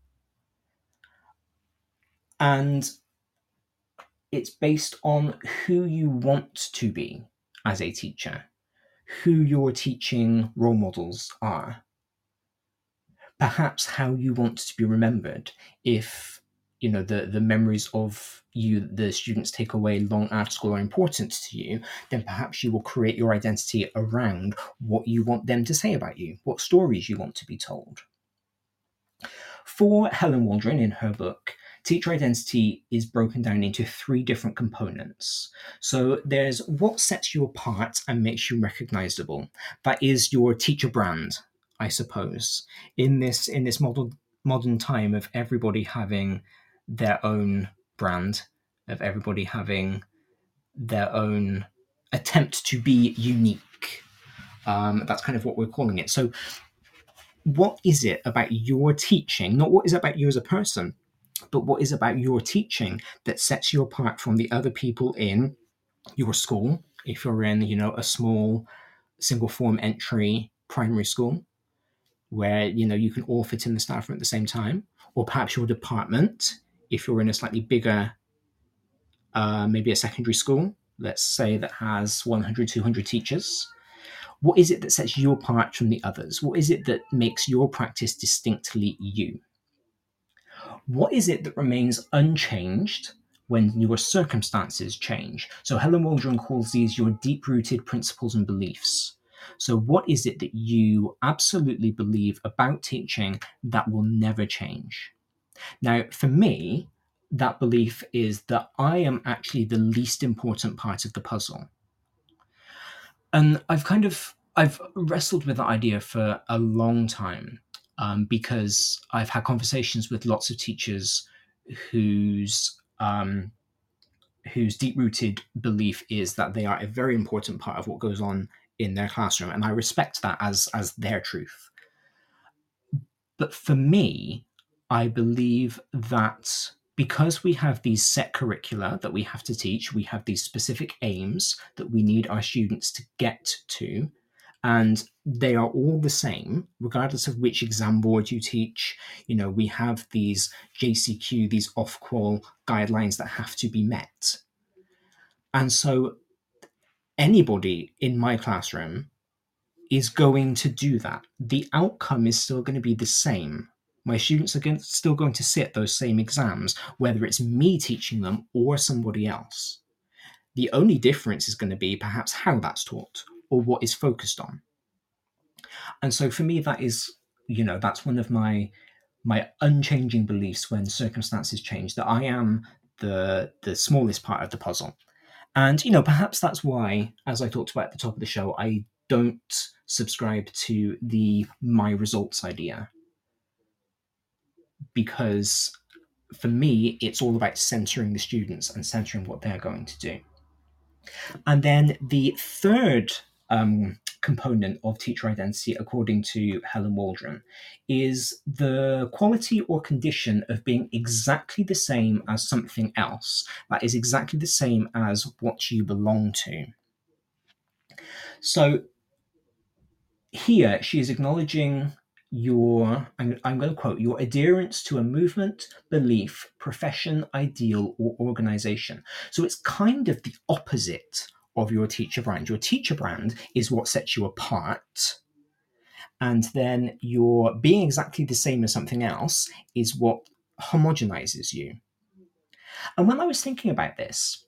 [2.40, 2.88] And
[4.32, 5.34] it's based on
[5.66, 7.24] who you want to be
[7.66, 8.44] as a teacher
[9.24, 11.84] who your teaching role models are.
[13.40, 15.52] Perhaps how you want to be remembered
[15.84, 16.42] if
[16.80, 20.80] you know the, the memories of you the students take away long after school are
[20.80, 21.80] important to you,
[22.10, 26.18] then perhaps you will create your identity around what you want them to say about
[26.18, 28.02] you, what stories you want to be told.
[29.66, 35.50] For Helen Waldron in her book, teacher identity is broken down into three different components.
[35.80, 39.50] So there's what sets you apart and makes you recognizable.
[39.84, 41.40] That is your teacher brand,
[41.80, 42.64] I suppose.
[42.98, 44.12] In this in this modern
[44.44, 46.42] modern time of everybody having
[46.88, 48.44] their own brand,
[48.88, 50.04] of everybody having
[50.76, 51.66] their own
[52.14, 54.04] attempt to be unique.
[54.66, 56.10] Um, that's kind of what we're calling it.
[56.10, 56.32] So
[57.44, 60.94] what is it about your teaching, not what is it about you as a person,
[61.52, 65.56] but what is about your teaching that sets you apart from the other people in
[66.16, 68.66] your school, if you're in, you know, a small
[69.20, 71.44] single form entry primary school
[72.30, 74.84] where, you know, you can all fit in the staff room at the same time,
[75.16, 76.56] or perhaps your department,
[76.90, 78.12] if you're in a slightly bigger,
[79.34, 83.68] uh, maybe a secondary school, let's say that has 100, 200 teachers.
[84.42, 86.44] What is it that sets you apart from the others?
[86.44, 89.40] What is it that makes your practice distinctly you?
[90.88, 93.14] What is it that remains unchanged
[93.48, 95.50] when your circumstances change?
[95.64, 99.17] So Helen Waldron calls these your deep rooted principles and beliefs.
[99.58, 105.12] So, what is it that you absolutely believe about teaching that will never change?
[105.82, 106.90] Now, for me,
[107.32, 111.68] that belief is that I am actually the least important part of the puzzle.
[113.34, 117.60] And I've kind of I've wrestled with that idea for a long time
[118.00, 121.28] um, because I've had conversations with lots of teachers
[121.92, 123.52] whose um,
[124.54, 128.22] whose deep rooted belief is that they are a very important part of what goes
[128.22, 128.48] on
[128.80, 131.70] in their classroom, and I respect that as as their truth.
[133.38, 134.46] But for me,
[134.90, 140.04] I believe that because we have these set curricula that we have to teach, we
[140.04, 144.10] have these specific aims that we need our students to get to,
[144.64, 148.98] and they are all the same regardless of which exam board you teach
[149.28, 154.38] you know we have these jcq these Ofqual guidelines that have to be met
[155.54, 156.16] and so
[157.18, 159.10] anybody in my classroom
[159.90, 163.68] is going to do that the outcome is still going to be the same
[164.06, 168.22] my students are going, still going to sit those same exams whether it's me teaching
[168.22, 169.80] them or somebody else
[170.58, 174.40] the only difference is going to be perhaps how that's taught or what is focused
[174.40, 174.60] on.
[176.02, 177.14] And so for me, that is,
[177.48, 178.72] you know, that's one of my
[179.24, 182.66] my unchanging beliefs when circumstances change that I am
[183.00, 184.98] the the smallest part of the puzzle.
[185.56, 188.26] And you know, perhaps that's why, as I talked about at the top of the
[188.26, 192.90] show, I don't subscribe to the my results idea.
[194.94, 195.72] Because
[196.36, 200.20] for me, it's all about centering the students and centering what they're going to do.
[201.46, 203.14] And then the third
[203.50, 207.42] um, component of teacher identity, according to Helen Waldron,
[207.88, 213.96] is the quality or condition of being exactly the same as something else, that is
[213.96, 216.66] exactly the same as what you belong to.
[218.40, 218.82] So
[220.32, 221.94] here she is acknowledging
[222.30, 228.16] your, I'm, I'm going to quote, your adherence to a movement, belief, profession, ideal, or
[228.20, 229.04] organization.
[229.32, 231.28] So it's kind of the opposite
[231.58, 232.48] of your teacher brand.
[232.48, 235.20] Your teacher brand is what sets you apart.
[236.22, 240.22] And then your being exactly the same as something else is what
[240.62, 241.76] homogenizes you.
[242.98, 244.46] And when I was thinking about this,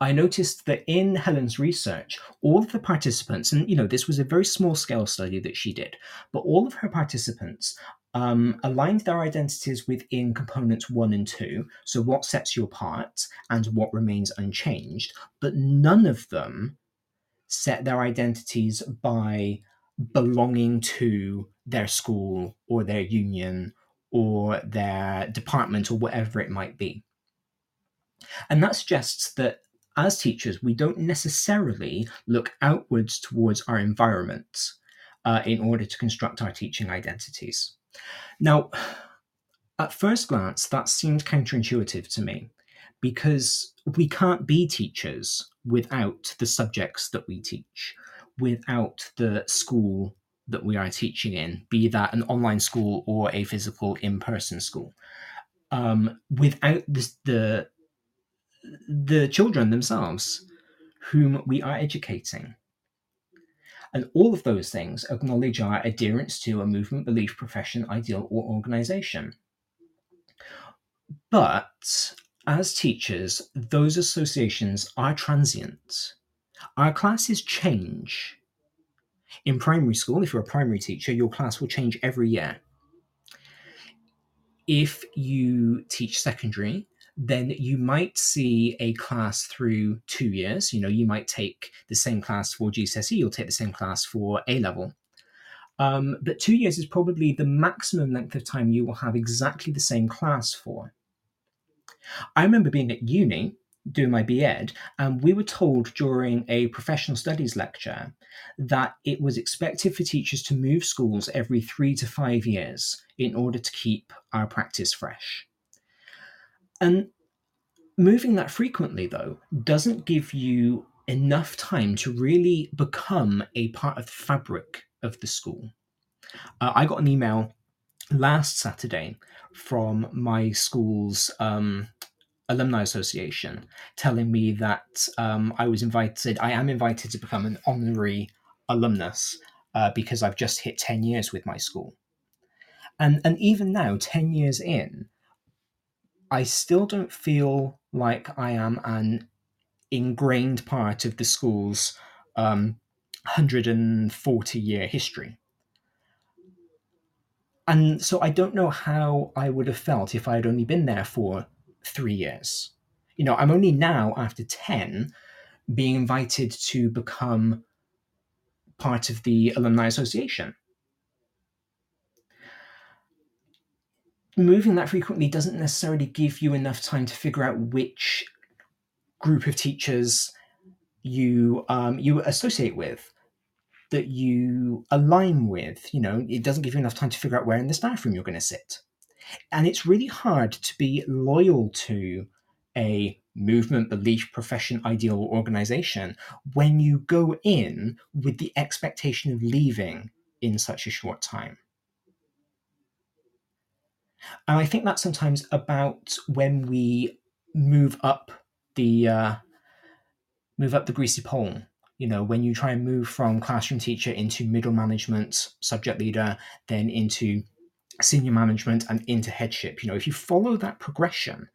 [0.00, 4.18] I noticed that in Helen's research, all of the participants, and you know, this was
[4.18, 5.96] a very small scale study that she did,
[6.32, 7.78] but all of her participants
[8.14, 13.66] um, aligned their identities within components one and two, so what sets you apart and
[13.66, 16.78] what remains unchanged, but none of them
[17.48, 19.60] set their identities by
[20.12, 23.72] belonging to their school or their union
[24.10, 27.04] or their department or whatever it might be.
[28.48, 29.58] And that suggests that
[29.96, 34.72] as teachers, we don't necessarily look outwards towards our environment
[35.24, 37.74] uh, in order to construct our teaching identities.
[38.40, 38.70] Now,
[39.78, 42.50] at first glance, that seemed counterintuitive to me
[43.00, 47.94] because we can't be teachers without the subjects that we teach,
[48.38, 50.14] without the school
[50.48, 54.60] that we are teaching in, be that an online school or a physical in person
[54.60, 54.92] school.
[55.70, 57.68] Um, without the
[58.88, 60.46] the children themselves
[61.10, 62.54] whom we are educating.
[63.94, 68.42] And all of those things acknowledge our adherence to a movement, belief, profession, ideal, or
[68.42, 69.34] organization.
[71.30, 72.14] But
[72.46, 76.14] as teachers, those associations are transient.
[76.76, 78.36] Our classes change.
[79.44, 82.58] In primary school, if you're a primary teacher, your class will change every year.
[84.66, 90.72] If you teach secondary, then you might see a class through two years.
[90.72, 94.04] You know, you might take the same class for GCSE, you'll take the same class
[94.04, 94.92] for A level.
[95.78, 99.72] Um, but two years is probably the maximum length of time you will have exactly
[99.72, 100.94] the same class for.
[102.36, 103.56] I remember being at uni
[103.90, 108.14] doing my BEd, and we were told during a professional studies lecture
[108.58, 113.34] that it was expected for teachers to move schools every three to five years in
[113.34, 115.46] order to keep our practice fresh.
[116.84, 117.08] And
[117.96, 124.04] moving that frequently, though, doesn't give you enough time to really become a part of
[124.04, 125.70] the fabric of the school.
[126.60, 127.54] Uh, I got an email
[128.10, 129.16] last Saturday
[129.54, 131.88] from my school's um,
[132.50, 133.64] alumni association
[133.96, 138.28] telling me that um, I was invited, I am invited to become an honorary
[138.68, 139.38] alumnus
[139.74, 141.94] uh, because I've just hit 10 years with my school.
[142.98, 145.08] And, and even now, 10 years in,
[146.34, 149.28] I still don't feel like I am an
[149.92, 151.96] ingrained part of the school's
[152.34, 152.80] um,
[153.22, 155.38] 140 year history.
[157.68, 160.86] And so I don't know how I would have felt if I had only been
[160.86, 161.46] there for
[161.86, 162.72] three years.
[163.14, 165.12] You know, I'm only now, after 10,
[165.72, 167.62] being invited to become
[168.76, 170.56] part of the Alumni Association.
[174.36, 178.24] Moving that frequently doesn't necessarily give you enough time to figure out which
[179.20, 180.32] group of teachers
[181.02, 183.12] you um, you associate with
[183.90, 187.46] that you align with you know it doesn't give you enough time to figure out
[187.46, 188.80] where in the staff room you're going to sit
[189.52, 192.26] and it's really hard to be loyal to
[192.76, 196.16] a movement, belief, profession, ideal, or organization
[196.54, 200.10] when you go in with the expectation of leaving
[200.40, 201.58] in such a short time.
[204.48, 207.18] And I think that's sometimes about when we
[207.54, 208.30] move up
[208.74, 209.34] the uh,
[210.58, 211.62] move up the greasy pole.
[211.98, 216.36] You know, when you try and move from classroom teacher into middle management, subject leader,
[216.66, 217.42] then into
[218.02, 219.82] senior management and into headship.
[219.82, 221.48] You know, if you follow that progression,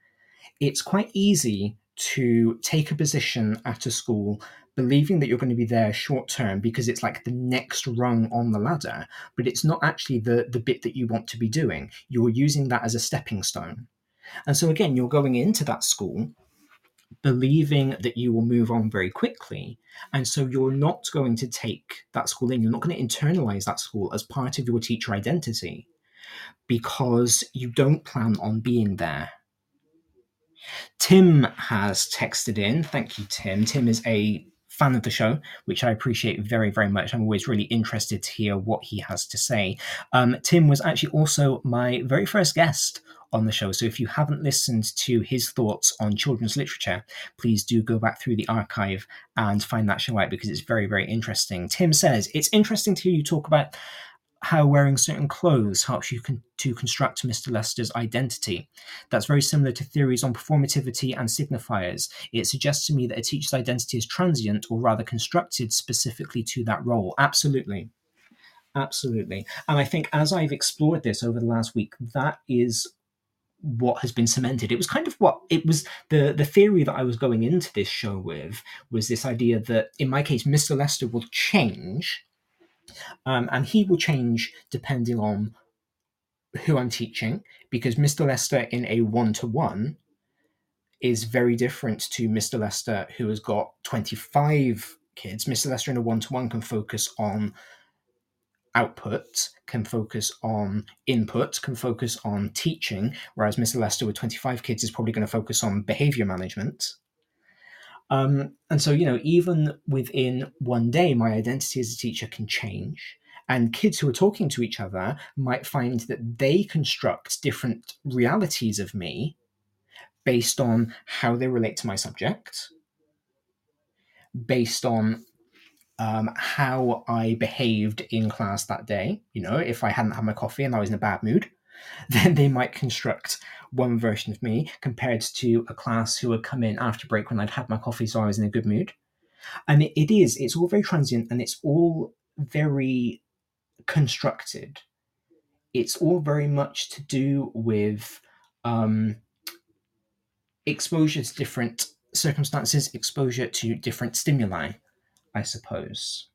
[0.60, 4.42] it's quite easy to take a position at a school
[4.80, 8.30] believing that you're going to be there short term because it's like the next rung
[8.32, 9.06] on the ladder
[9.36, 12.70] but it's not actually the the bit that you want to be doing you're using
[12.70, 13.88] that as a stepping stone
[14.48, 16.30] and so again you're going into that school
[17.22, 19.78] believing that you will move on very quickly
[20.14, 23.66] and so you're not going to take that school in you're not going to internalize
[23.66, 25.88] that school as part of your teacher identity
[26.68, 29.32] because you don't plan on being there.
[31.00, 32.84] Tim has texted in.
[32.84, 33.66] Thank you, Tim.
[33.66, 34.46] Tim is a
[34.80, 37.14] fan of the show, which I appreciate very, very much.
[37.14, 39.78] I'm always really interested to hear what he has to say.
[40.14, 43.02] Um, Tim was actually also my very first guest
[43.32, 43.72] on the show.
[43.72, 47.06] So if you haven't listened to his thoughts on children's literature,
[47.38, 49.06] please do go back through the archive
[49.38, 51.68] and find that show out because it's very, very interesting.
[51.68, 53.76] Tim says, It's interesting to hear you talk about
[54.42, 57.52] how wearing certain clothes helps you con- to construct Mr.
[57.52, 58.70] Lester's identity.
[59.10, 62.10] That's very similar to theories on performativity and signifiers.
[62.32, 66.64] It suggests to me that a teacher's identity is transient or rather constructed specifically to
[66.66, 67.14] that role.
[67.18, 67.90] Absolutely.
[68.76, 69.46] Absolutely.
[69.68, 72.88] And I think as I've explored this over the last week, that is
[73.62, 74.72] what has been cemented.
[74.72, 77.74] It was kind of what it was the the theory that I was going into
[77.74, 80.78] this show with was this idea that in my case Mr.
[80.78, 82.26] Lester will change
[83.26, 85.56] um, and he will change depending on
[86.66, 88.26] who I'm teaching, because Mr.
[88.26, 89.98] Lester in a one to one
[91.02, 92.60] is very different to Mr.
[92.60, 95.46] Lester who has got 25 kids.
[95.46, 95.68] Mr.
[95.68, 97.54] Lester in a one to one can focus on
[98.76, 103.78] output, can focus on input, can focus on teaching, whereas Mr.
[103.78, 106.96] Lester with 25 kids is probably going to focus on behavior management.
[108.10, 112.48] Um, and so, you know, even within one day, my identity as a teacher can
[112.48, 113.18] change.
[113.48, 118.80] And kids who are talking to each other might find that they construct different realities
[118.80, 119.38] of me
[120.24, 122.70] based on how they relate to my subject,
[124.46, 125.26] based on
[125.98, 129.22] um, how I behaved in class that day.
[129.34, 131.50] You know, if I hadn't had my coffee and I was in a bad mood,
[132.10, 133.40] then they might construct
[133.72, 137.40] one version of me compared to a class who would come in after break when
[137.40, 138.94] I'd had my coffee, so I was in a good mood.
[139.68, 143.22] And it, it is, it's all very transient and it's all very
[143.86, 144.82] constructed.
[145.74, 148.20] It's all very much to do with
[148.64, 149.18] um,
[150.66, 154.72] exposure to different circumstances, exposure to different stimuli,
[155.36, 156.28] I suppose.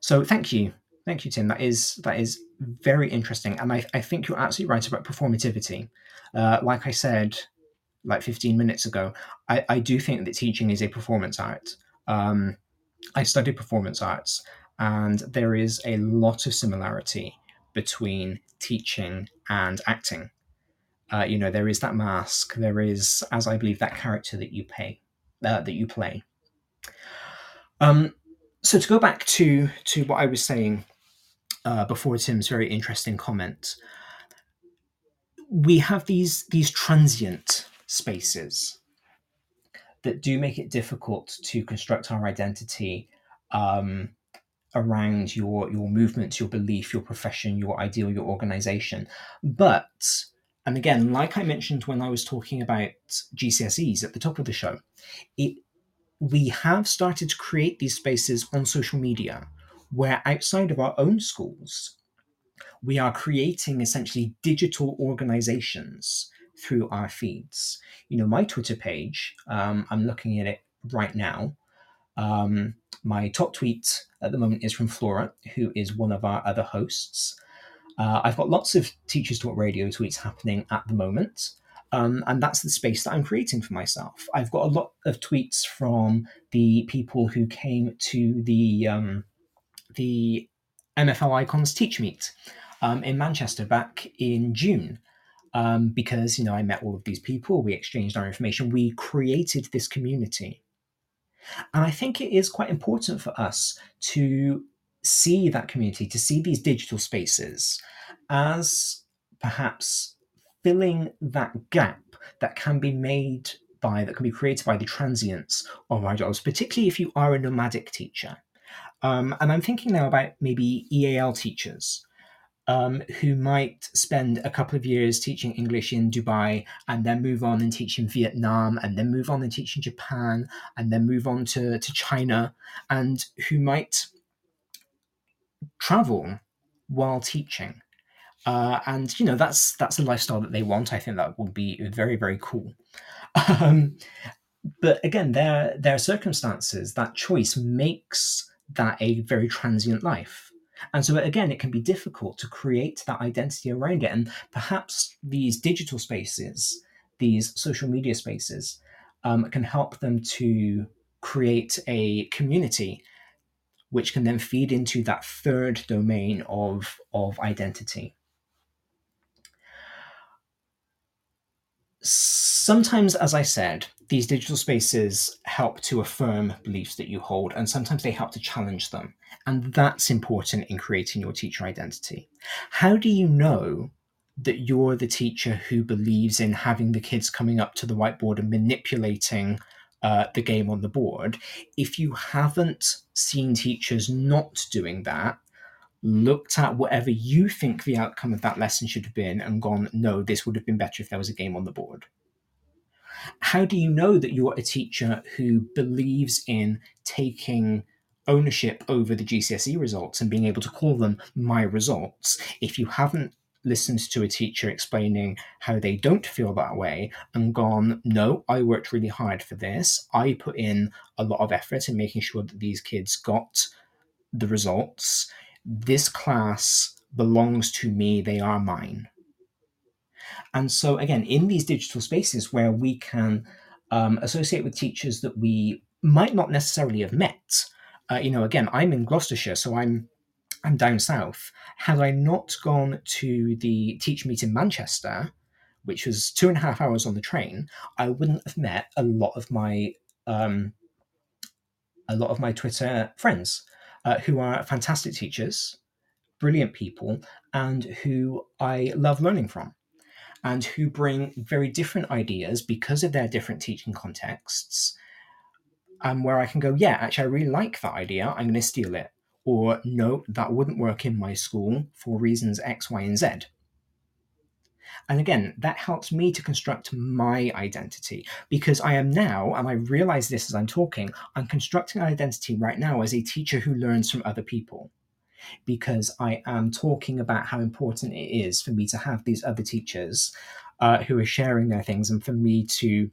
[0.00, 0.74] So thank you
[1.06, 1.48] Thank you, Tim.
[1.48, 2.40] That is that is
[2.82, 5.88] very interesting, and I, I think you're absolutely right about performativity.
[6.34, 7.38] Uh, like I said,
[8.04, 9.14] like 15 minutes ago,
[9.48, 11.76] I, I do think that teaching is a performance art.
[12.06, 12.56] Um,
[13.14, 14.42] I studied performance arts,
[14.78, 17.34] and there is a lot of similarity
[17.72, 20.30] between teaching and acting.
[21.12, 22.54] Uh, you know, there is that mask.
[22.54, 25.00] There is, as I believe, that character that you pay,
[25.44, 26.22] uh, that you play.
[27.80, 28.14] Um,
[28.62, 30.84] so to go back to to what I was saying
[31.64, 33.76] uh, before Tim's very interesting comment,
[35.50, 38.78] we have these these transient spaces
[40.02, 43.08] that do make it difficult to construct our identity
[43.52, 44.10] um,
[44.74, 49.08] around your your movement, your belief, your profession, your ideal, your organization.
[49.42, 49.86] But
[50.66, 52.90] and again, like I mentioned when I was talking about
[53.36, 54.78] GCSEs at the top of the show,
[55.36, 55.56] it
[56.20, 59.48] we have started to create these spaces on social media
[59.94, 61.96] where outside of our own schools,
[62.82, 66.30] we are creating essentially digital organizations
[66.62, 67.78] through our feeds.
[68.08, 70.60] You know, my Twitter page, um, I'm looking at it
[70.92, 71.56] right now.
[72.16, 76.42] Um, my top tweet at the moment is from Flora, who is one of our
[76.46, 77.38] other hosts.
[77.98, 81.50] Uh, I've got lots of Teachers Talk Radio tweets happening at the moment.
[81.92, 84.26] Um, and that's the space that I'm creating for myself.
[84.34, 89.24] I've got a lot of tweets from the people who came to the um,
[89.94, 90.48] the
[90.96, 92.32] MFL Icons Teach Meet
[92.82, 94.98] um, in Manchester back in June.
[95.56, 98.90] Um, because you know I met all of these people, we exchanged our information, we
[98.96, 100.64] created this community,
[101.72, 103.78] and I think it is quite important for us
[104.12, 104.64] to
[105.02, 107.80] see that community, to see these digital spaces
[108.30, 109.02] as
[109.40, 110.16] perhaps
[110.62, 112.00] filling that gap
[112.40, 116.40] that can be made by, that can be created by the transients of our jobs,
[116.40, 118.36] particularly if you are a nomadic teacher.
[119.04, 122.06] Um, and I'm thinking now about maybe EAL teachers
[122.66, 127.44] um, who might spend a couple of years teaching English in Dubai and then move
[127.44, 130.48] on and teach in Vietnam and then move on and teach in Japan
[130.78, 132.54] and then move on to, to China
[132.88, 134.06] and who might
[135.78, 136.40] travel
[136.88, 137.82] while teaching.
[138.46, 140.92] Uh, and you know that's that's a lifestyle that they want.
[140.92, 142.72] I think that would be very very cool.
[143.60, 143.96] Um,
[144.80, 150.50] but again, their their circumstances, that choice makes that a very transient life.
[150.92, 154.10] And so again, it can be difficult to create that identity around it.
[154.10, 156.82] And perhaps these digital spaces,
[157.18, 158.80] these social media spaces,
[159.22, 160.86] um, can help them to
[161.20, 163.02] create a community
[163.90, 168.16] which can then feed into that third domain of, of identity.
[172.06, 177.68] Sometimes, as I said, these digital spaces help to affirm beliefs that you hold, and
[177.68, 179.14] sometimes they help to challenge them.
[179.46, 182.28] And that's important in creating your teacher identity.
[182.70, 183.90] How do you know
[184.36, 188.38] that you're the teacher who believes in having the kids coming up to the whiteboard
[188.38, 189.58] and manipulating
[190.02, 191.38] uh, the game on the board?
[191.78, 195.38] If you haven't seen teachers not doing that,
[196.04, 199.88] looked at whatever you think the outcome of that lesson should have been and gone,
[199.92, 202.04] no, this would have been better if there was a game on the board.
[203.40, 207.84] How do you know that you're a teacher who believes in taking
[208.28, 212.86] ownership over the GCSE results and being able to call them my results if you
[212.86, 213.34] haven't
[213.64, 218.62] listened to a teacher explaining how they don't feel that way and gone, no, I
[218.62, 220.06] worked really hard for this.
[220.12, 223.66] I put in a lot of effort in making sure that these kids got
[224.32, 225.30] the results.
[225.64, 229.08] This class belongs to me, they are mine.
[230.52, 233.44] And so, again, in these digital spaces where we can
[233.90, 237.64] um, associate with teachers that we might not necessarily have met,
[238.10, 240.08] uh, you know, again, I'm in Gloucestershire, so I'm
[240.64, 241.52] I'm down south.
[241.76, 245.30] Had I not gone to the teach meet in Manchester,
[245.84, 249.02] which was two and a half hours on the train, I wouldn't have met a
[249.02, 249.92] lot of my
[250.26, 250.72] um,
[252.08, 253.62] a lot of my Twitter friends
[254.04, 255.78] uh, who are fantastic teachers,
[256.40, 257.20] brilliant people,
[257.52, 259.74] and who I love learning from,
[260.42, 264.96] and who bring very different ideas because of their different teaching contexts
[266.04, 268.28] and where I can go, yeah, actually, I really like that idea.
[268.28, 269.10] I'm going to steal it.
[269.46, 273.26] Or, no, that wouldn't work in my school for reasons X, Y, and Z.
[275.08, 279.72] And again, that helps me to construct my identity because I am now, and I
[279.72, 283.74] realize this as I'm talking, I'm constructing an identity right now as a teacher who
[283.74, 284.90] learns from other people
[285.66, 289.62] because I am talking about how important it is for me to have these other
[289.62, 290.34] teachers
[290.80, 293.10] uh, who are sharing their things and for me to,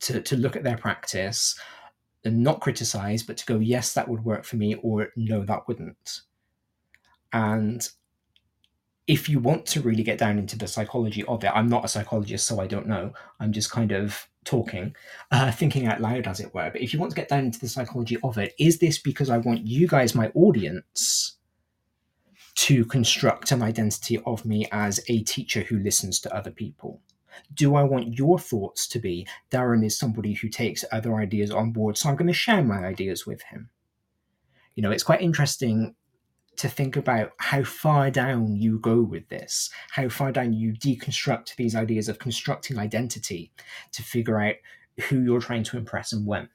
[0.00, 1.58] to, to look at their practice
[2.24, 5.66] and not criticize, but to go, yes, that would work for me, or no, that
[5.66, 6.20] wouldn't.
[7.32, 7.88] And
[9.10, 11.88] if you want to really get down into the psychology of it, I'm not a
[11.88, 13.12] psychologist, so I don't know.
[13.40, 14.94] I'm just kind of talking,
[15.32, 16.70] uh, thinking out loud, as it were.
[16.70, 19.28] But if you want to get down into the psychology of it, is this because
[19.28, 21.38] I want you guys, my audience,
[22.54, 27.00] to construct an identity of me as a teacher who listens to other people?
[27.52, 31.72] Do I want your thoughts to be Darren is somebody who takes other ideas on
[31.72, 33.70] board, so I'm going to share my ideas with him?
[34.76, 35.96] You know, it's quite interesting
[36.60, 41.56] to think about how far down you go with this, how far down you deconstruct
[41.56, 43.50] these ideas of constructing identity
[43.92, 44.56] to figure out
[45.04, 46.50] who you're trying to impress and when.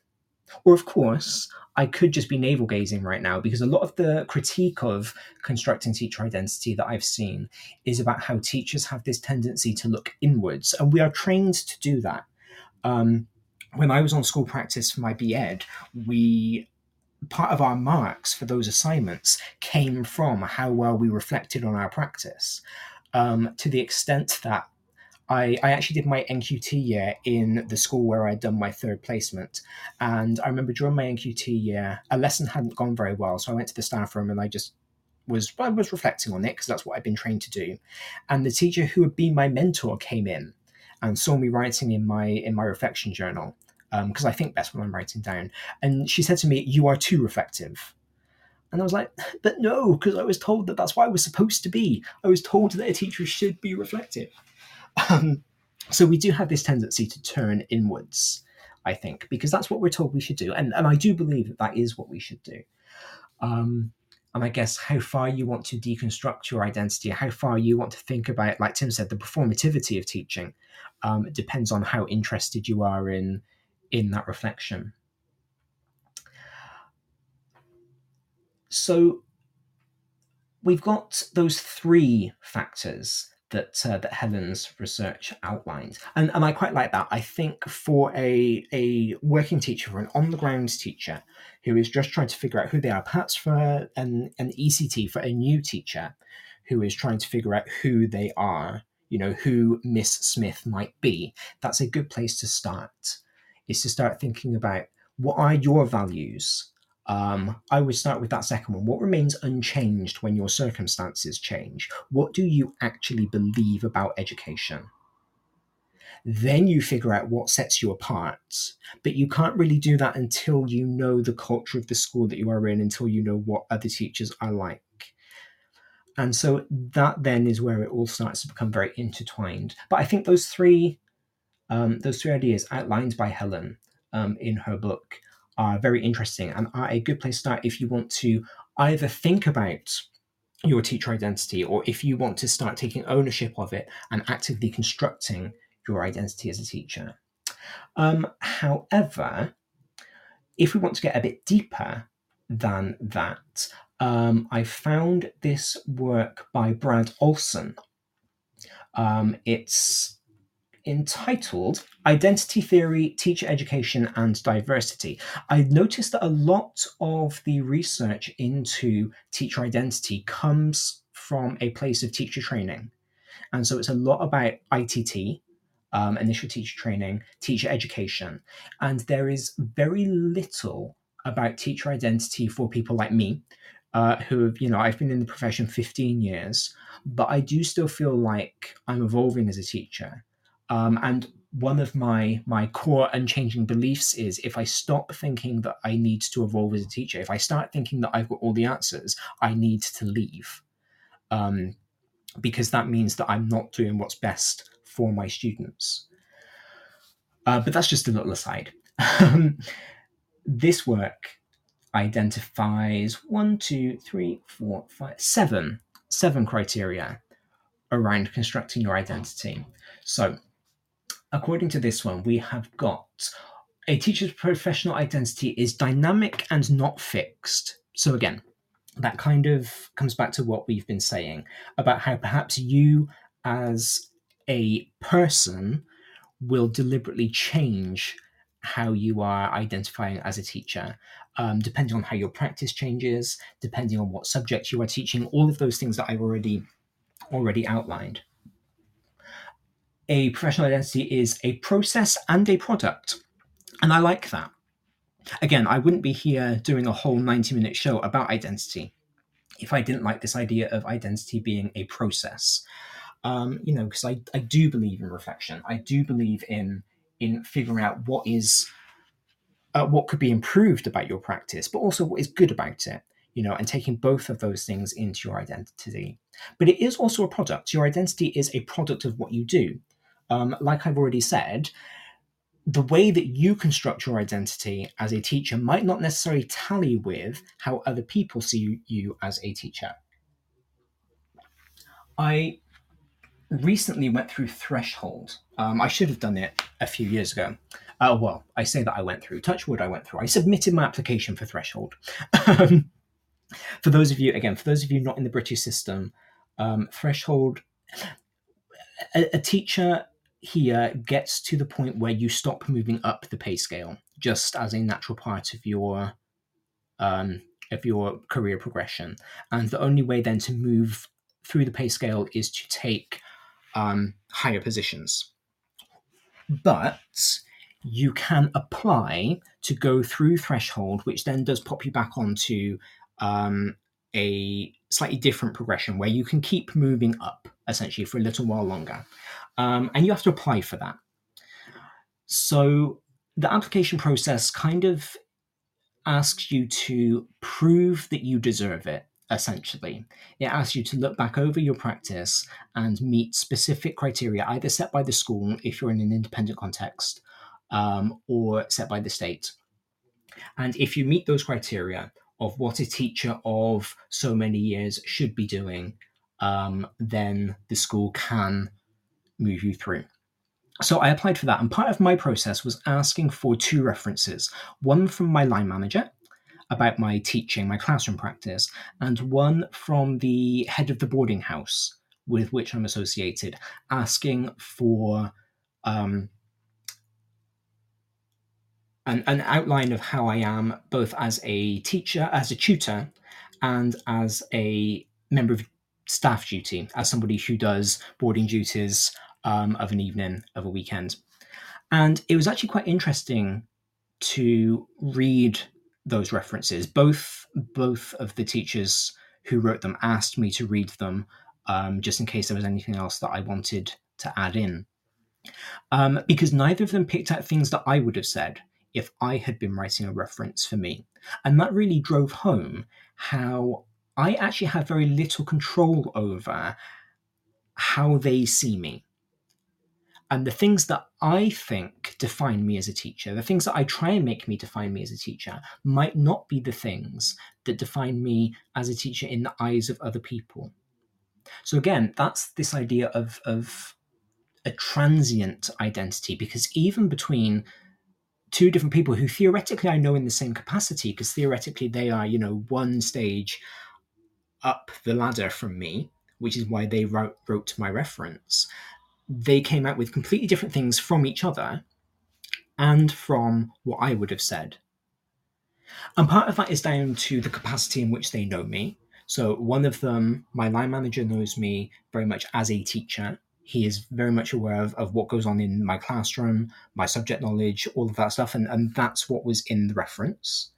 [0.63, 3.95] Or, of course, I could just be navel gazing right now because a lot of
[3.95, 7.49] the critique of constructing teacher identity that I've seen
[7.85, 11.79] is about how teachers have this tendency to look inwards, and we are trained to
[11.79, 12.25] do that.
[12.83, 13.25] Um,
[13.73, 15.65] when I was on school practice for my BEd,
[16.05, 16.69] we
[17.29, 21.89] part of our marks for those assignments came from how well we reflected on our
[21.89, 22.61] practice.
[23.13, 24.67] Um, to the extent that
[25.27, 29.01] I, I actually did my NQT year in the school where I'd done my third
[29.01, 29.61] placement.
[29.99, 33.39] And I remember during my NQT year, a lesson hadn't gone very well.
[33.39, 34.73] So I went to the staff room and I just
[35.27, 37.77] was I was reflecting on it because that's what I'd been trained to do.
[38.29, 40.53] And the teacher who had been my mentor came in
[41.01, 43.55] and saw me writing in my in my reflection journal
[43.91, 45.51] because um, I think best when I'm writing down.
[45.81, 47.93] And she said to me, "You are too reflective."
[48.71, 49.11] And I was like,
[49.41, 52.03] "But no, because I was told that that's what I was supposed to be.
[52.23, 54.29] I was told that a teacher should be reflective."
[55.09, 55.43] Um,
[55.89, 58.43] so we do have this tendency to turn inwards,
[58.85, 61.47] I think, because that's what we're told we should do, and and I do believe
[61.49, 62.61] that that is what we should do.
[63.41, 63.91] Um,
[64.35, 67.91] and I guess how far you want to deconstruct your identity, how far you want
[67.91, 70.53] to think about, like Tim said, the performativity of teaching,
[71.03, 73.41] um, depends on how interested you are in
[73.95, 74.93] in that reflection.
[78.67, 79.23] So
[80.61, 86.73] we've got those three factors that uh, that Helen's research outlined, and and I quite
[86.73, 87.07] like that.
[87.09, 91.23] I think for a a working teacher, for an on the ground teacher
[91.63, 95.09] who is just trying to figure out who they are, perhaps for an an ECT
[95.09, 96.15] for a new teacher
[96.67, 100.99] who is trying to figure out who they are, you know, who Miss Smith might
[100.99, 101.33] be.
[101.61, 103.19] That's a good place to start.
[103.67, 104.85] Is to start thinking about
[105.17, 106.71] what are your values
[107.07, 108.85] um, I would start with that second one.
[108.85, 111.89] What remains unchanged when your circumstances change?
[112.09, 114.85] What do you actually believe about education?
[116.23, 118.39] Then you figure out what sets you apart.
[119.03, 122.39] But you can't really do that until you know the culture of the school that
[122.39, 124.81] you are in, until you know what other teachers are like.
[126.17, 129.75] And so that then is where it all starts to become very intertwined.
[129.89, 130.97] But I think those three,
[131.69, 133.77] um, those three ideas outlined by Helen
[134.13, 135.19] um, in her book
[135.57, 138.43] are very interesting and are a good place to start if you want to
[138.77, 139.89] either think about
[140.63, 144.69] your teacher identity or if you want to start taking ownership of it and actively
[144.69, 145.53] constructing
[145.87, 147.15] your identity as a teacher.
[147.95, 149.53] Um, however,
[150.57, 152.09] if we want to get a bit deeper
[152.49, 153.67] than that,
[153.99, 157.75] um, I found this work by Brad Olsen.
[158.93, 160.19] Um, it's
[160.85, 165.19] entitled Identity Theory, Teacher Education and Diversity.
[165.49, 172.03] I noticed that a lot of the research into teacher identity comes from a place
[172.03, 172.91] of teacher training.
[173.53, 175.41] And so it's a lot about ITT,
[175.93, 178.41] um, initial teacher training, teacher education.
[178.81, 183.41] And there is very little about teacher identity for people like me,
[183.93, 186.75] uh, who have, you know, I've been in the profession 15 years,
[187.05, 190.23] but I do still feel like I'm evolving as a teacher.
[190.69, 195.77] Um, and one of my my core unchanging beliefs is if I stop thinking that
[195.83, 198.53] I need to evolve as a teacher, if I start thinking that I've got all
[198.53, 200.61] the answers, I need to leave.
[201.31, 201.75] Um,
[202.41, 206.07] because that means that I'm not doing what's best for my students.
[207.45, 208.73] Uh, but that's just a little aside.
[210.45, 211.39] This work
[211.95, 217.19] identifies one, two, three, four, five, seven, seven criteria
[217.91, 219.65] around constructing your identity.
[220.03, 220.37] So
[221.31, 223.07] according to this one, we have got
[223.87, 227.79] a teacher's professional identity is dynamic and not fixed.
[227.95, 228.41] So, again,
[228.97, 231.45] that kind of comes back to what we've been saying
[231.77, 233.09] about how perhaps you,
[233.43, 234.09] as
[234.49, 235.83] a person,
[236.41, 238.15] will deliberately change
[238.61, 240.97] how you are identifying as a teacher,
[241.37, 245.47] um, depending on how your practice changes, depending on what subject you are teaching, all
[245.47, 246.63] of those things that I've already
[247.31, 248.21] already outlined
[250.09, 253.23] a professional identity is a process and a product.
[253.81, 254.51] And I like that.
[255.41, 258.93] Again, I wouldn't be here doing a whole 90 minute show about identity
[259.59, 262.63] if I didn't like this idea of identity being a process.
[263.23, 265.63] Um, you know, because I, I do believe in reflection.
[265.67, 266.83] I do believe in
[267.19, 268.67] in figuring out what is
[269.73, 273.01] uh, what could be improved about your practice, but also what is good about it.
[273.33, 276.19] you know, and taking both of those things into your identity.
[276.57, 277.73] But it is also a product.
[277.73, 279.79] Your identity is a product of what you do.
[280.29, 281.69] Um, like I've already said,
[282.67, 287.41] the way that you construct your identity as a teacher might not necessarily tally with
[287.59, 289.91] how other people see you as a teacher.
[292.17, 292.59] I
[293.51, 295.37] recently went through Threshold.
[295.57, 297.55] Um, I should have done it a few years ago.
[297.99, 299.41] Uh, well, I say that I went through.
[299.41, 300.21] Touchwood, I went through.
[300.21, 301.93] I submitted my application for Threshold.
[303.81, 306.13] For those of you, again, for those of you not in the British system,
[306.57, 307.61] um, Threshold,
[309.13, 310.05] a, a teacher
[310.45, 314.73] here gets to the point where you stop moving up the pay scale just as
[314.73, 316.13] a natural part of your
[316.99, 317.41] um,
[317.71, 319.15] of your career progression.
[319.51, 321.07] And the only way then to move
[321.45, 323.21] through the pay scale is to take
[323.73, 325.31] um, higher positions.
[326.47, 326.99] But
[327.81, 332.77] you can apply to go through threshold, which then does pop you back onto
[333.19, 333.75] um,
[334.15, 338.63] a slightly different progression where you can keep moving up essentially for a little while
[338.63, 339.05] longer.
[339.57, 340.95] Um, and you have to apply for that.
[342.25, 343.01] So
[343.37, 345.15] the application process kind of
[346.05, 350.05] asks you to prove that you deserve it essentially.
[350.39, 354.91] It asks you to look back over your practice and meet specific criteria, either set
[354.91, 357.21] by the school if you're in an independent context,
[357.71, 359.51] um, or set by the state.
[360.57, 365.33] And if you meet those criteria of what a teacher of so many years should
[365.33, 365.93] be doing,
[366.39, 368.69] um, then the school can
[369.39, 370.03] move you through.
[370.81, 374.51] So I applied for that, and part of my process was asking for two references
[374.81, 376.09] one from my line manager
[376.69, 378.69] about my teaching, my classroom practice,
[378.99, 383.55] and one from the head of the boarding house with which I'm associated,
[383.91, 385.31] asking for
[385.83, 386.29] um,
[389.05, 393.11] an, an outline of how I am both as a teacher, as a tutor,
[393.61, 395.63] and as a member of
[396.07, 399.15] staff duty, as somebody who does boarding duties
[399.45, 401.15] um, of an evening, of a weekend.
[401.91, 403.63] And it was actually quite interesting
[404.19, 405.59] to read
[406.05, 406.85] those references.
[406.85, 409.13] Both both of the teachers
[409.45, 411.25] who wrote them asked me to read them,
[411.67, 414.85] um, just in case there was anything else that I wanted to add in.
[415.91, 418.59] Um, because neither of them picked out things that I would have said
[418.95, 421.05] if I had been writing a reference for me.
[421.43, 422.85] And that really drove home
[423.15, 423.85] how
[424.17, 426.75] I actually have very little control over
[427.75, 429.05] how they see me.
[430.31, 433.83] And the things that I think define me as a teacher, the things that I
[433.83, 437.77] try and make me define me as a teacher, might not be the things that
[437.77, 440.71] define me as a teacher in the eyes of other people.
[441.63, 443.95] So again, that's this idea of, of
[444.65, 447.63] a transient identity, because even between
[448.49, 452.25] two different people who theoretically I know in the same capacity, because theoretically they are,
[452.25, 453.61] you know, one stage
[454.63, 456.09] up the ladder from me,
[456.39, 458.67] which is why they wrote, wrote my reference
[459.27, 461.83] they came out with completely different things from each other
[462.77, 464.77] and from what I would have said.
[466.17, 468.97] And part of that is down to the capacity in which they know me.
[469.27, 473.39] So, one of them, my line manager, knows me very much as a teacher.
[473.63, 477.41] He is very much aware of, of what goes on in my classroom, my subject
[477.41, 478.53] knowledge, all of that stuff.
[478.53, 480.71] And, and that's what was in the reference.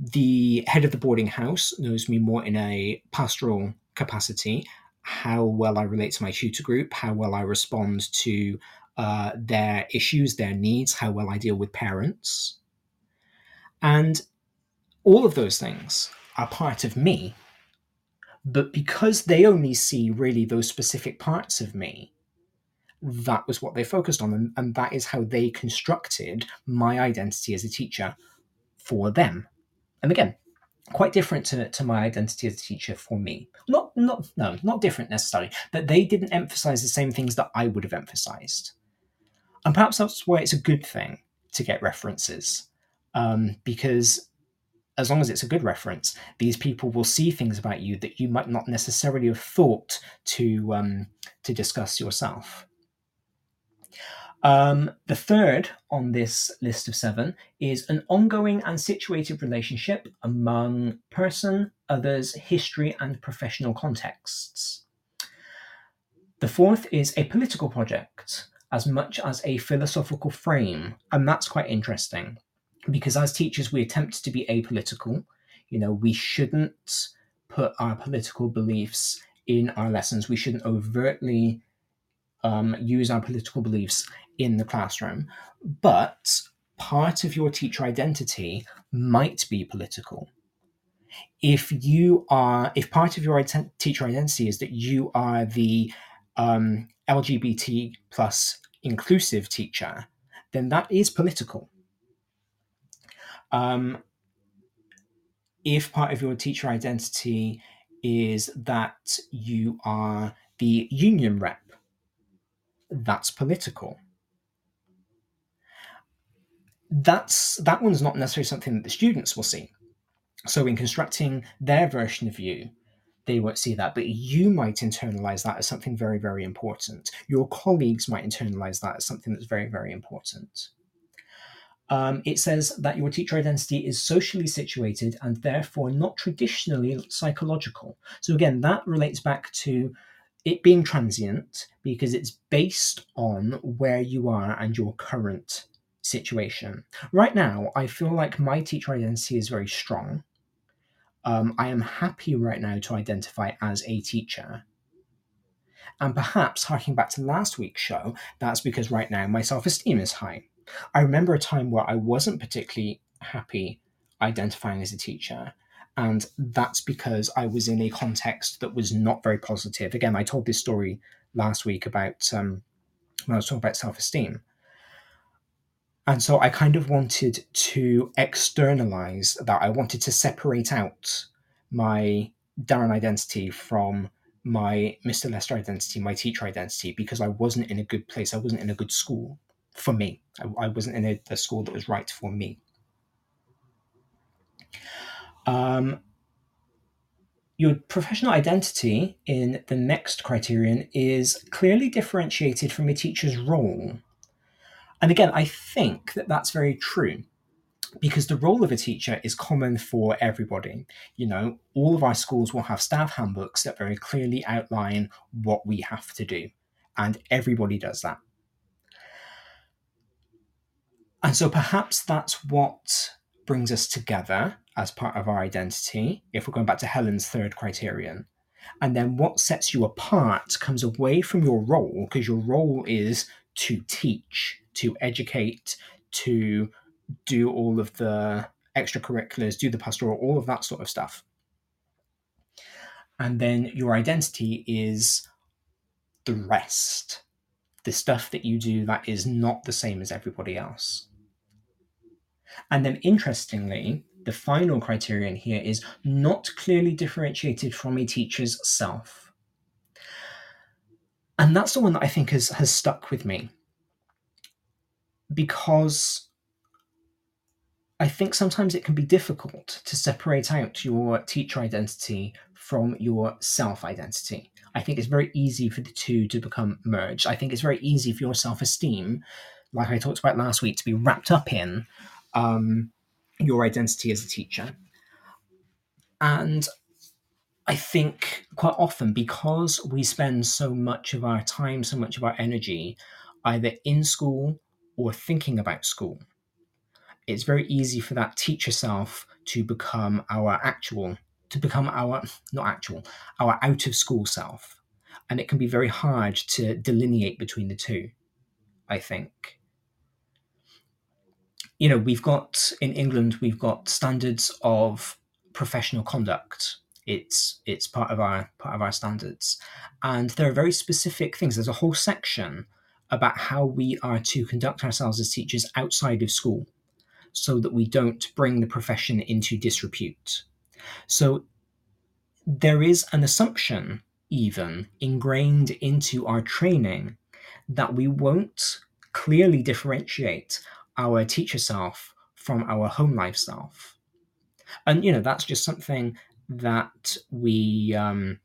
[0.00, 4.66] The head of the boarding house knows me more in a pastoral capacity
[5.02, 8.58] how well I relate to my tutor group, how well I respond to
[8.96, 12.58] uh, their issues, their needs, how well I deal with parents.
[13.82, 14.20] And
[15.04, 17.34] all of those things are part of me.
[18.44, 22.12] But because they only see really those specific parts of me,
[23.02, 24.34] that was what they focused on.
[24.34, 28.14] And, and that is how they constructed my identity as a teacher
[28.76, 29.46] for them.
[30.02, 30.34] And again,
[30.92, 33.48] quite different to, to my identity as a teacher for me.
[33.68, 37.68] Not not no, not different necessarily, but they didn't emphasize the same things that I
[37.68, 38.72] would have emphasized.
[39.64, 41.20] And perhaps that's why it's a good thing
[41.52, 42.68] to get references.
[43.14, 44.30] Um, because
[44.98, 48.20] as long as it's a good reference, these people will see things about you that
[48.20, 51.06] you might not necessarily have thought to um,
[51.44, 52.66] to discuss yourself.
[54.42, 60.98] Um, the third on this list of seven is an ongoing and situated relationship among
[61.10, 64.84] person, others, history, and professional contexts.
[66.40, 71.68] The fourth is a political project as much as a philosophical frame, and that's quite
[71.68, 72.38] interesting
[72.90, 75.24] because as teachers we attempt to be apolitical.
[75.68, 77.08] You know, we shouldn't
[77.48, 80.28] put our political beliefs in our lessons.
[80.28, 81.60] We shouldn't overtly
[82.42, 84.08] um, use our political beliefs
[84.40, 85.28] in the classroom,
[85.82, 86.40] but
[86.78, 90.28] part of your teacher identity might be political.
[91.42, 93.42] if you are if part of your
[93.78, 95.92] teacher identity is that you are the
[96.36, 100.06] um, lgbt plus inclusive teacher
[100.52, 101.70] then that is political.
[103.52, 103.98] Um,
[105.64, 107.62] if part of your teacher identity
[108.02, 111.60] is that you are the union rep
[112.90, 113.96] that's political
[116.90, 119.70] that's that one's not necessarily something that the students will see
[120.46, 122.70] so in constructing their version of you,
[123.26, 127.10] they won't see that, but you might internalize that as something very, very important.
[127.28, 130.68] Your colleagues might internalize that as something that's very, very important.
[131.90, 137.98] Um, it says that your teacher identity is socially situated and therefore not traditionally psychological.
[138.20, 139.92] So, again, that relates back to
[140.44, 145.66] it being transient because it's based on where you are and your current
[146.02, 146.84] situation.
[147.12, 150.24] Right now, I feel like my teacher identity is very strong
[151.24, 154.64] um, I am happy right now to identify as a teacher.
[156.00, 159.98] And perhaps, harking back to last week's show, that's because right now my self esteem
[159.98, 160.44] is high.
[160.94, 163.80] I remember a time where I wasn't particularly happy
[164.22, 165.52] identifying as a teacher.
[165.96, 169.94] And that's because I was in a context that was not very positive.
[169.94, 171.00] Again, I told this story
[171.34, 172.62] last week about um,
[173.26, 174.40] when I was talking about self esteem.
[176.06, 179.62] And so I kind of wanted to externalize that.
[179.62, 181.26] I wanted to separate out
[181.70, 182.32] my
[182.64, 184.10] Darren identity from
[184.42, 185.30] my Mr.
[185.30, 188.32] Lester identity, my teacher identity, because I wasn't in a good place.
[188.32, 189.38] I wasn't in a good school
[189.76, 190.20] for me.
[190.40, 192.58] I, I wasn't in a, a, school that was right for me.
[195.46, 196.00] Um,
[197.56, 203.98] your professional identity in the next criterion is clearly differentiated from a teacher's role.
[205.02, 207.22] And again, I think that that's very true
[208.00, 210.86] because the role of a teacher is common for everybody.
[211.16, 215.10] You know, all of our schools will have staff handbooks that very clearly outline
[215.42, 216.50] what we have to do,
[216.96, 218.18] and everybody does that.
[221.22, 223.10] And so perhaps that's what
[223.46, 227.56] brings us together as part of our identity, if we're going back to Helen's third
[227.56, 228.26] criterion.
[228.80, 233.26] And then what sets you apart comes away from your role, because your role is
[233.56, 235.76] to teach to educate,
[236.10, 236.70] to
[237.26, 241.22] do all of the extracurriculars, do the pastoral, all of that sort of stuff.
[243.18, 245.28] And then your identity is
[246.24, 247.22] the rest,
[247.84, 251.08] the stuff that you do that is not the same as everybody else.
[252.70, 259.29] And then, interestingly, the final criterion here is not clearly differentiated from a teacher's self.
[261.40, 263.48] And that's the one that I think has, has stuck with me
[265.32, 266.28] because
[267.98, 273.38] I think sometimes it can be difficult to separate out your teacher identity from your
[273.40, 274.52] self identity.
[274.74, 277.26] I think it's very easy for the two to become merged.
[277.26, 279.24] I think it's very easy for your self esteem,
[279.72, 281.86] like I talked about last week, to be wrapped up in
[282.34, 282.90] um,
[283.38, 284.76] your identity as a teacher.
[286.20, 286.68] And
[287.70, 292.24] I think quite often, because we spend so much of our time, so much of
[292.24, 292.96] our energy
[293.44, 294.58] either in school
[294.96, 296.20] or thinking about school,
[297.28, 301.16] it's very easy for that teacher self to become our actual,
[301.50, 303.04] to become our, not actual,
[303.38, 304.74] our out of school self.
[305.28, 308.10] And it can be very hard to delineate between the two,
[308.88, 309.60] I think.
[311.78, 315.16] You know, we've got in England, we've got standards of
[315.52, 316.78] professional conduct.
[317.10, 319.58] It's it's part of our part of our standards,
[320.02, 321.56] and there are very specific things.
[321.56, 322.66] There's a whole section
[323.10, 326.66] about how we are to conduct ourselves as teachers outside of school
[327.32, 330.44] so that we don't bring the profession into disrepute.
[331.08, 331.44] So
[332.46, 337.16] there is an assumption, even ingrained into our training,
[337.68, 338.80] that we won't
[339.12, 340.60] clearly differentiate
[340.96, 343.96] our teacher self from our home life self.
[344.86, 346.16] And, you know, that's just something
[346.50, 347.94] that we.
[347.94, 348.40] Um,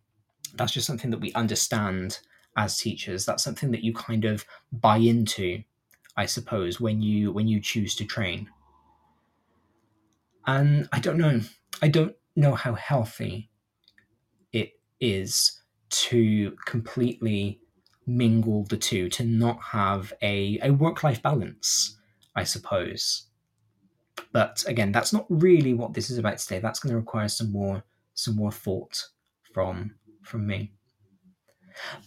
[0.54, 2.20] that's just something that we understand
[2.56, 3.26] as teachers.
[3.26, 5.64] That's something that you kind of buy into,
[6.16, 8.50] I suppose, when you when you choose to train.
[10.48, 11.42] And I don't know.
[11.82, 13.50] I don't know how healthy
[14.54, 17.60] it is to completely
[18.08, 21.98] mingle the two, to not have a, a work life balance,
[22.36, 23.26] I suppose.
[24.32, 26.60] But again, that's not really what this is about today.
[26.60, 27.84] That's going to require some more
[28.16, 29.06] some more thought
[29.54, 30.72] from from me.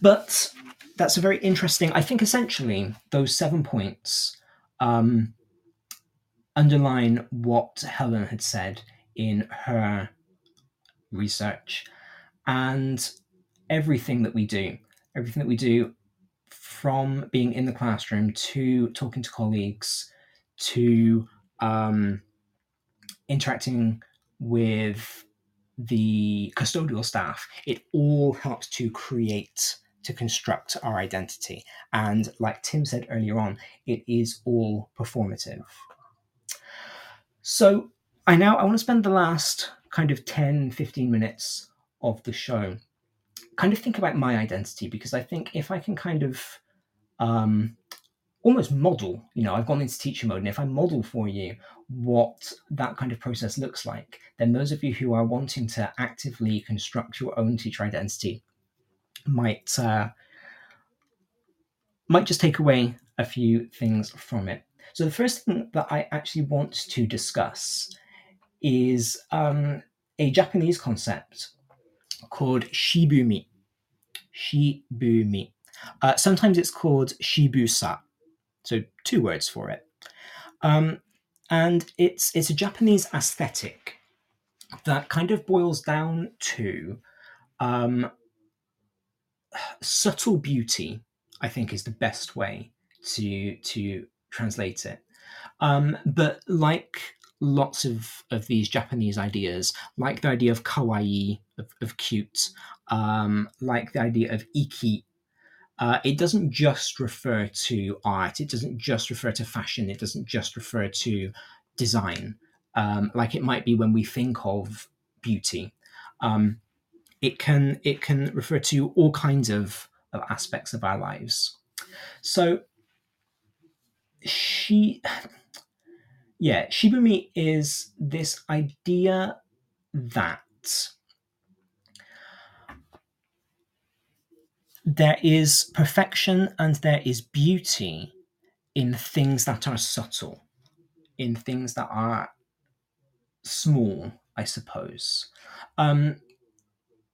[0.02, 0.52] But
[0.97, 1.93] that's a very interesting.
[1.93, 4.36] I think essentially those seven points
[4.80, 5.35] um,
[6.56, 8.82] underline what Helen had said
[9.14, 10.10] in her
[11.12, 11.85] research,
[12.47, 13.10] and
[13.70, 14.76] everything that we do,
[15.16, 15.94] everything that we do
[16.51, 20.10] from being in the classroom to talking to colleagues
[20.59, 21.28] to
[21.60, 22.22] um,
[23.28, 24.02] interacting
[24.39, 25.24] with
[25.78, 31.64] the custodial staff, it all helps to create, to construct our identity.
[31.92, 35.62] And like Tim said earlier on, it is all performative.
[37.42, 37.90] So
[38.26, 41.70] I now I want to spend the last kind of 10, 15 minutes
[42.02, 42.76] of the show
[43.59, 46.42] kind of think about my identity because I think if I can kind of
[47.18, 47.76] um,
[48.43, 51.56] almost model, you know, I've gone into teacher mode, and if I model for you
[51.89, 55.93] what that kind of process looks like, then those of you who are wanting to
[55.98, 58.43] actively construct your own teacher identity
[59.27, 60.09] might uh,
[62.09, 64.62] might just take away a few things from it.
[64.93, 67.94] So the first thing that I actually want to discuss
[68.62, 69.82] is um,
[70.19, 71.48] a Japanese concept
[72.31, 73.47] called shibumi.
[74.35, 75.52] Shibumi.
[76.02, 77.98] Uh, sometimes it's called shibusa.
[78.69, 79.86] So two words for it.
[80.61, 81.01] Um,
[81.49, 83.97] and it's it's a Japanese aesthetic
[84.85, 86.99] that kind of boils down to
[87.61, 88.11] um,
[89.81, 91.01] subtle beauty.
[91.40, 92.73] I think is the best way
[93.15, 94.99] to to translate it.
[95.61, 97.01] Um, but like
[97.40, 102.51] lots of of these Japanese ideas, like the idea of kawaii, of, of cute,
[102.89, 105.07] um, like the idea of iki,
[105.78, 108.40] uh, it doesn't just refer to art.
[108.40, 109.90] It doesn't just refer to fashion.
[109.90, 111.32] It doesn't just refer to
[111.76, 112.36] design,
[112.74, 114.88] um, like it might be when we think of
[115.22, 115.72] beauty.
[116.20, 116.60] Um,
[117.20, 121.56] it can it can refer to all kinds of, of aspects of our lives.
[122.20, 122.60] So
[124.24, 125.02] she,
[126.38, 129.36] yeah, shibumi is this idea
[129.94, 130.40] that
[134.97, 138.10] there is perfection and there is beauty
[138.74, 140.44] in things that are subtle,
[141.19, 142.31] in things that are
[143.43, 145.27] small, I suppose.
[145.77, 146.16] Um,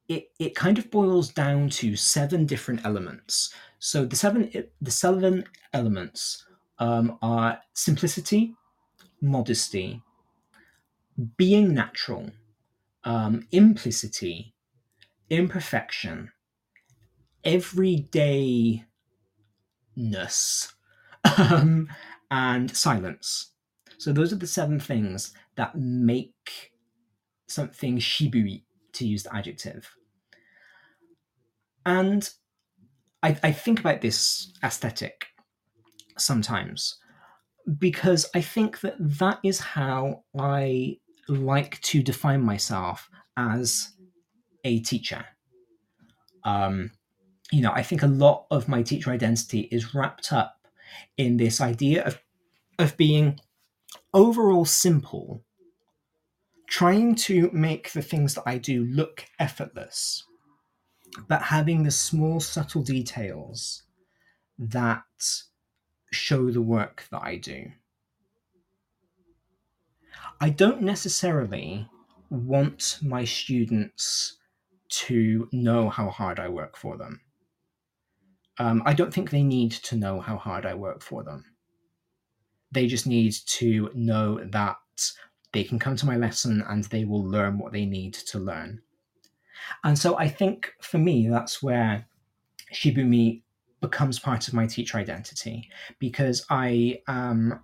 [0.07, 3.53] it, it kind of boils down to seven different elements.
[3.79, 4.49] So the seven
[4.81, 5.43] the seven
[5.73, 6.45] elements
[6.79, 8.55] um, are simplicity,
[9.19, 10.01] modesty,
[11.35, 12.29] being natural,
[13.03, 14.53] um, implicity,
[15.29, 16.31] imperfection,
[17.45, 18.83] everydayness
[21.37, 21.87] um,
[22.31, 23.51] and silence.
[23.97, 26.71] So those are the seven things that make
[27.47, 28.63] something shibui,
[28.93, 29.89] to use the adjective.
[31.85, 32.29] And
[33.21, 35.27] I, I think about this aesthetic
[36.17, 36.97] sometimes
[37.77, 40.97] because I think that that is how I
[41.27, 43.89] like to define myself as
[44.63, 45.25] a teacher.
[46.43, 46.91] Um,
[47.51, 50.67] you know, I think a lot of my teacher identity is wrapped up
[51.17, 52.19] in this idea of
[52.77, 53.39] of being
[54.13, 55.43] overall simple,
[56.67, 60.25] trying to make the things that I do look effortless,
[61.29, 63.83] but having the small subtle details
[64.59, 65.03] that
[66.11, 67.71] show the work that I do.
[70.41, 71.87] I don't necessarily
[72.29, 74.37] want my students
[74.87, 77.21] to know how hard I work for them.
[78.57, 81.43] Um, I don't think they need to know how hard I work for them.
[82.71, 84.77] They just need to know that
[85.51, 88.81] they can come to my lesson and they will learn what they need to learn.
[89.83, 92.07] And so I think for me, that's where
[92.73, 93.41] Shibumi
[93.81, 95.69] becomes part of my teacher identity
[95.99, 97.59] because I am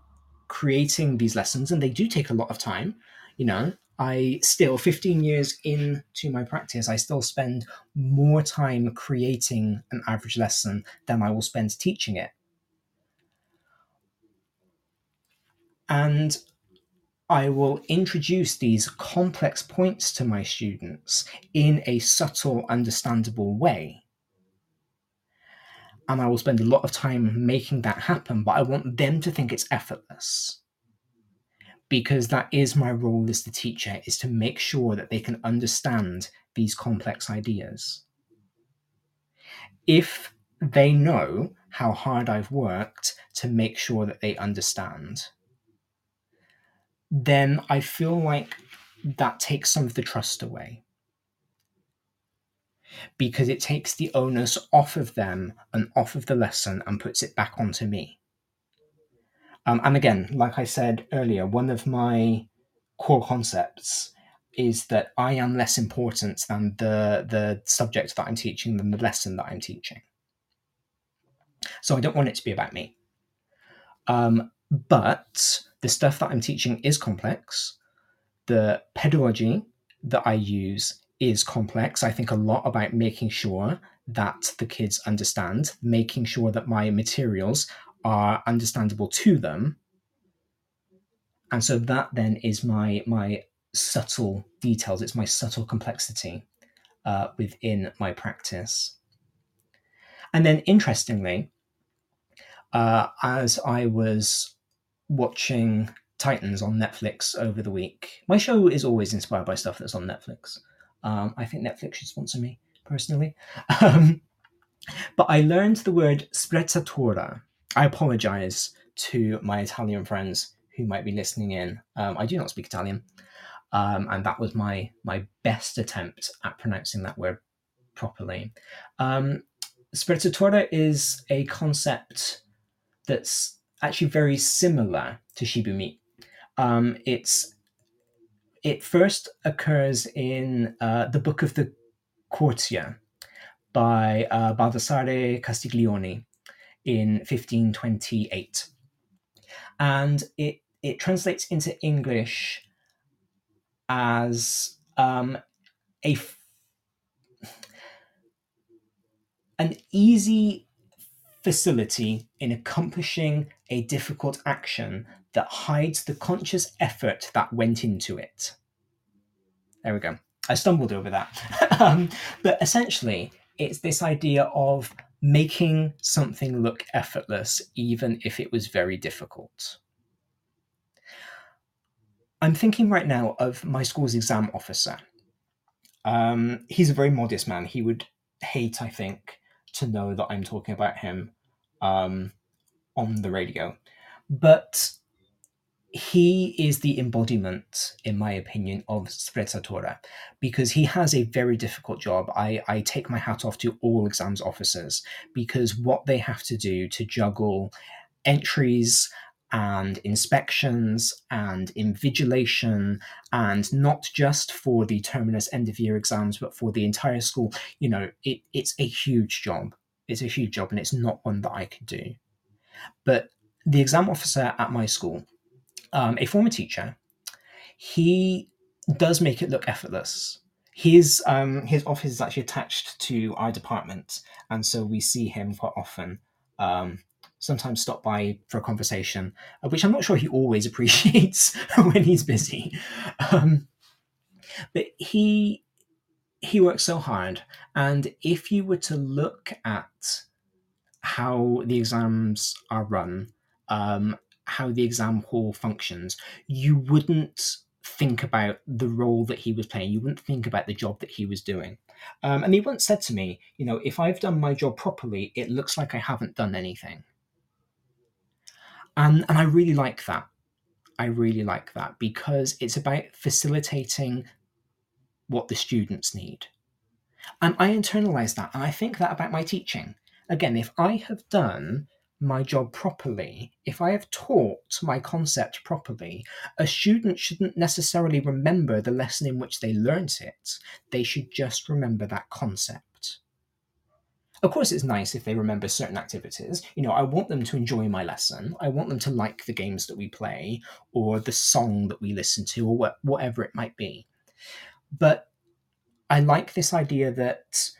[0.48, 2.96] creating these lessons and they do take a lot of time.
[3.38, 9.84] You know, I still, 15 years into my practice, I still spend more time creating
[9.92, 12.32] an average lesson than I will spend teaching it.
[15.88, 16.36] And
[17.30, 24.02] I will introduce these complex points to my students in a subtle, understandable way.
[26.10, 29.22] And I will spend a lot of time making that happen, but I want them
[29.22, 30.61] to think it's effortless
[31.92, 35.42] because that is my role as the teacher is to make sure that they can
[35.44, 38.04] understand these complex ideas.
[39.86, 45.24] If they know how hard i've worked to make sure that they understand
[47.10, 48.56] then i feel like
[49.04, 50.84] that takes some of the trust away.
[53.18, 57.24] Because it takes the onus off of them and off of the lesson and puts
[57.24, 58.21] it back onto me
[59.66, 62.48] um, and again, like I said earlier, one of my
[62.98, 64.12] core concepts
[64.54, 68.98] is that I am less important than the the subject that I'm teaching than the
[68.98, 70.02] lesson that I'm teaching.
[71.82, 72.96] So I don't want it to be about me.
[74.08, 74.52] Um,
[74.90, 77.78] but the stuff that I'm teaching is complex.
[78.48, 79.64] The pedagogy
[80.04, 82.04] that I use is complex.
[82.04, 86.90] I think a lot about making sure that the kids understand, making sure that my
[86.90, 87.68] materials
[88.04, 89.78] are understandable to them.
[91.52, 95.02] And so that then is my my subtle details.
[95.02, 96.46] It's my subtle complexity
[97.06, 98.96] uh, within my practice.
[100.34, 101.52] And then, interestingly,
[102.74, 104.56] uh, as I was
[105.10, 109.96] watching Titans on Netflix over the week, my show is always inspired by stuff that's
[109.96, 110.60] on Netflix.
[111.04, 113.36] Um, I think Netflix should sponsor me personally.
[113.82, 114.22] Um,
[115.16, 117.42] but I learned the word sprezzatura.
[117.76, 121.80] I apologize to my Italian friends who might be listening in.
[121.96, 123.04] Um, I do not speak Italian,
[123.72, 127.38] um, and that was my my best attempt at pronouncing that word
[127.96, 128.52] properly.
[129.00, 129.44] Um,
[129.96, 132.44] sprezzatura is a concept
[133.08, 136.00] that's actually very similar to shibumi.
[136.58, 137.56] Um, it's
[138.64, 141.74] it first occurs in uh, the Book of the
[142.30, 143.00] Courtier
[143.74, 146.26] by uh, Baldassare Castiglione
[146.86, 148.68] in 1528.
[149.80, 152.64] And it, it translates into English
[153.90, 155.38] as um,
[156.04, 156.38] a f-
[159.60, 160.68] an easy
[161.44, 168.56] facility in accomplishing a difficult action that hides the conscious effort that went into it.
[169.84, 170.18] There we go.
[170.50, 171.78] I stumbled over that.
[171.80, 172.10] um,
[172.44, 178.98] but essentially, it's this idea of making something look effortless, even if it was very
[178.98, 179.78] difficult.
[182.42, 184.98] I'm thinking right now of my school's exam officer.
[186.06, 187.66] Um, he's a very modest man.
[187.66, 188.06] He would
[188.42, 189.40] hate, I think,
[189.74, 191.32] to know that I'm talking about him
[191.82, 192.32] um,
[192.98, 193.78] on the radio.
[194.30, 194.92] But
[195.94, 199.98] he is the embodiment, in my opinion, of sprezzatura
[200.40, 202.32] because he has a very difficult job.
[202.36, 205.04] I, I take my hat off to all exams officers
[205.34, 207.74] because what they have to do to juggle
[208.24, 209.12] entries
[209.52, 213.00] and inspections and invigilation
[213.34, 217.54] and not just for the terminus end of year exams but for the entire school
[217.80, 219.76] you know it, it's a huge job
[220.08, 222.02] it's a huge job and it's not one that i could do
[223.04, 223.28] but
[223.66, 225.26] the exam officer at my school
[225.94, 226.96] um, a former teacher,
[227.78, 228.50] he
[228.98, 230.40] does make it look effortless.
[230.74, 235.54] His um, his office is actually attached to our department, and so we see him
[235.54, 236.20] quite often.
[236.60, 237.00] Um,
[237.40, 242.04] sometimes stop by for a conversation, uh, which I'm not sure he always appreciates when
[242.04, 242.72] he's busy.
[243.32, 243.68] Um,
[244.74, 245.64] but he
[246.40, 247.44] he works so hard,
[247.76, 250.22] and if you were to look at
[251.02, 253.34] how the exams are run,
[253.70, 254.18] um,
[254.52, 256.18] how the exam hall functions,
[256.48, 259.92] you wouldn't think about the role that he was playing.
[259.92, 261.78] You wouldn't think about the job that he was doing.
[262.24, 265.32] Um, and he once said to me, you know, if I've done my job properly,
[265.36, 267.04] it looks like I haven't done anything.
[268.98, 270.28] And, and I really like that.
[271.00, 274.26] I really like that because it's about facilitating
[275.28, 276.48] what the students need.
[277.42, 278.52] And I internalize that.
[278.54, 279.96] And I think that about my teaching.
[280.30, 281.88] Again, if I have done
[282.22, 286.24] my job properly, if I have taught my concept properly,
[286.58, 290.60] a student shouldn't necessarily remember the lesson in which they learnt it.
[290.92, 293.18] They should just remember that concept.
[294.44, 296.64] Of course, it's nice if they remember certain activities.
[296.76, 298.56] You know, I want them to enjoy my lesson.
[298.60, 300.62] I want them to like the games that we play
[300.94, 304.08] or the song that we listen to or wh- whatever it might be.
[304.98, 305.28] But
[306.10, 307.72] I like this idea that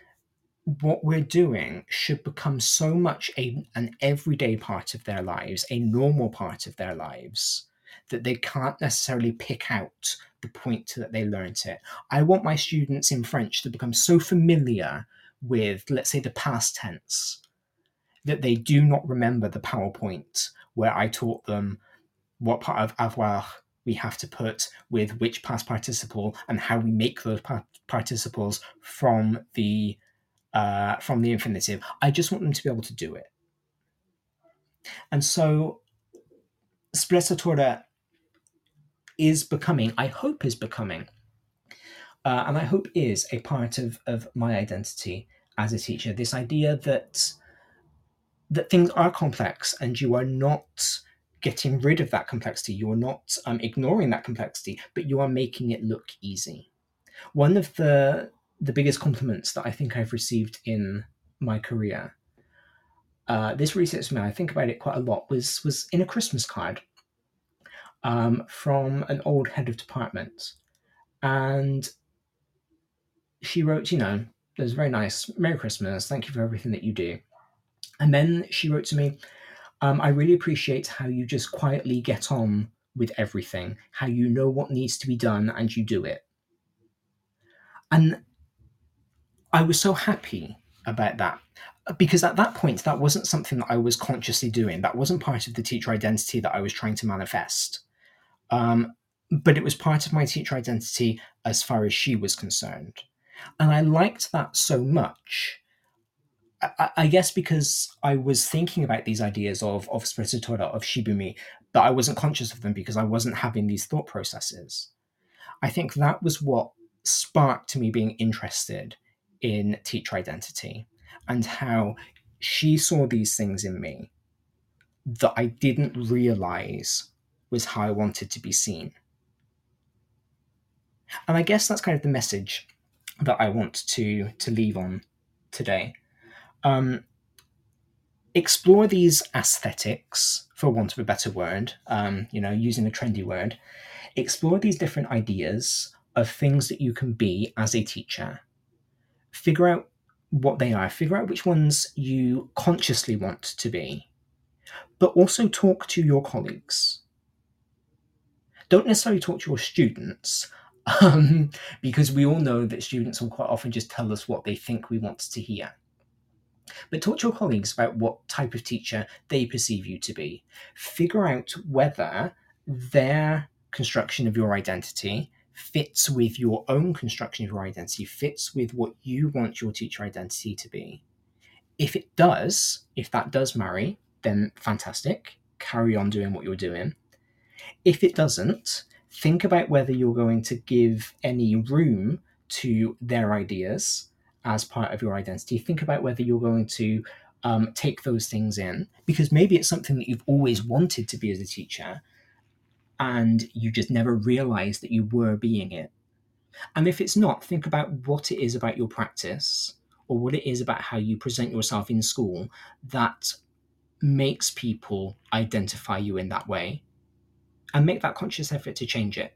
[0.64, 5.80] what we're doing should become so much a, an everyday part of their lives, a
[5.80, 7.66] normal part of their lives,
[8.10, 11.80] that they can't necessarily pick out the point that they learnt it.
[12.10, 15.08] I want my students in French to become so familiar
[15.42, 17.40] with, let's say, the past tense,
[18.26, 21.80] that they do not remember the PowerPoint where I taught them
[22.40, 23.46] what part of avoir
[23.86, 27.42] we have to put with which past participle and how we make those
[27.88, 29.98] participles from the
[30.54, 31.82] uh, from the infinitive.
[32.02, 33.26] I just want them to be able to do it.
[35.12, 35.82] And so
[36.96, 37.84] Sprezzatura
[39.18, 41.08] is becoming, I hope is becoming,
[42.26, 46.14] uh, and I hope is a part of, of my identity as a teacher.
[46.14, 47.34] This idea that
[48.50, 51.00] that things are complex and you are not
[51.42, 52.74] getting rid of that complexity.
[52.74, 56.70] You're not um, ignoring that complexity, but you are making it look easy.
[57.34, 58.30] One of the
[58.62, 61.04] the biggest compliments that I think I've received in
[61.40, 62.16] my career,
[63.28, 66.06] uh, this research me, I think about it quite a lot, was was in a
[66.06, 66.82] Christmas card
[68.04, 70.54] um, from an old head of department,
[71.24, 71.90] and
[73.42, 74.26] she wrote, you know,
[74.58, 75.30] it was very nice.
[75.38, 76.08] Merry Christmas.
[76.08, 77.18] Thank you for everything that you do.
[78.00, 79.18] And then she wrote to me,
[79.82, 84.50] um, I really appreciate how you just quietly get on with everything, how you know
[84.50, 86.26] what needs to be done and you do it.
[87.92, 88.22] And
[89.54, 91.40] I was so happy about that
[91.98, 94.82] because at that point, that wasn't something that I was consciously doing.
[94.82, 97.80] That wasn't part of the teacher identity that I was trying to manifest.
[98.52, 98.94] Um,
[99.32, 103.04] but it was part of my teacher identity as far as she was concerned.
[103.60, 105.60] And I liked that so much.
[106.96, 111.36] I, guess because I was thinking about these ideas of of Sprezzatura, of Shibumi,
[111.74, 114.90] but I wasn't conscious of them because I wasn't having these thought processes.
[115.64, 116.72] I think that was what
[117.04, 118.96] sparked me being interested
[119.42, 120.88] in teacher identity
[121.28, 121.96] and how
[122.40, 124.12] she saw these things in me
[125.06, 127.10] that I didn't realize
[127.50, 128.94] was how I wanted to be seen.
[131.28, 132.68] And I guess that's kind of the message
[133.22, 135.02] that I want to to leave on
[135.52, 135.94] today.
[136.64, 137.04] Um,
[138.34, 143.24] explore these aesthetics, for want of a better word, um, you know, using a trendy
[143.24, 143.58] word.
[144.16, 148.42] Explore these different ideas of things that you can be as a teacher.
[149.32, 149.90] Figure out
[150.30, 150.90] what they are.
[150.90, 154.10] Figure out which ones you consciously want to be,
[155.00, 157.00] but also talk to your colleagues.
[158.70, 160.50] Don't necessarily talk to your students,
[161.02, 161.50] um,
[161.82, 164.90] because we all know that students will quite often just tell us what they think
[164.90, 165.74] we want to hear.
[166.90, 170.44] But talk to your colleagues about what type of teacher they perceive you to be.
[170.76, 172.34] Figure out whether
[172.66, 178.74] their construction of your identity fits with your own construction of your identity, fits with
[178.74, 181.04] what you want your teacher identity to be.
[181.78, 185.38] If it does, if that does marry, then fantastic.
[185.60, 186.96] Carry on doing what you're doing.
[187.86, 192.20] If it doesn't, think about whether you're going to give any room
[192.50, 194.10] to their ideas
[194.44, 195.58] as part of your identity.
[195.58, 197.04] Think about whether you're going to
[197.44, 201.32] um, take those things in because maybe it's something that you've always wanted to be
[201.32, 202.02] as a teacher
[203.02, 205.92] and you just never realized that you were being it.
[206.76, 209.74] And if it's not, think about what it is about your practice
[210.08, 212.48] or what it is about how you present yourself in school
[212.84, 213.34] that
[214.04, 216.84] makes people identify you in that way
[217.74, 219.34] and make that conscious effort to change it.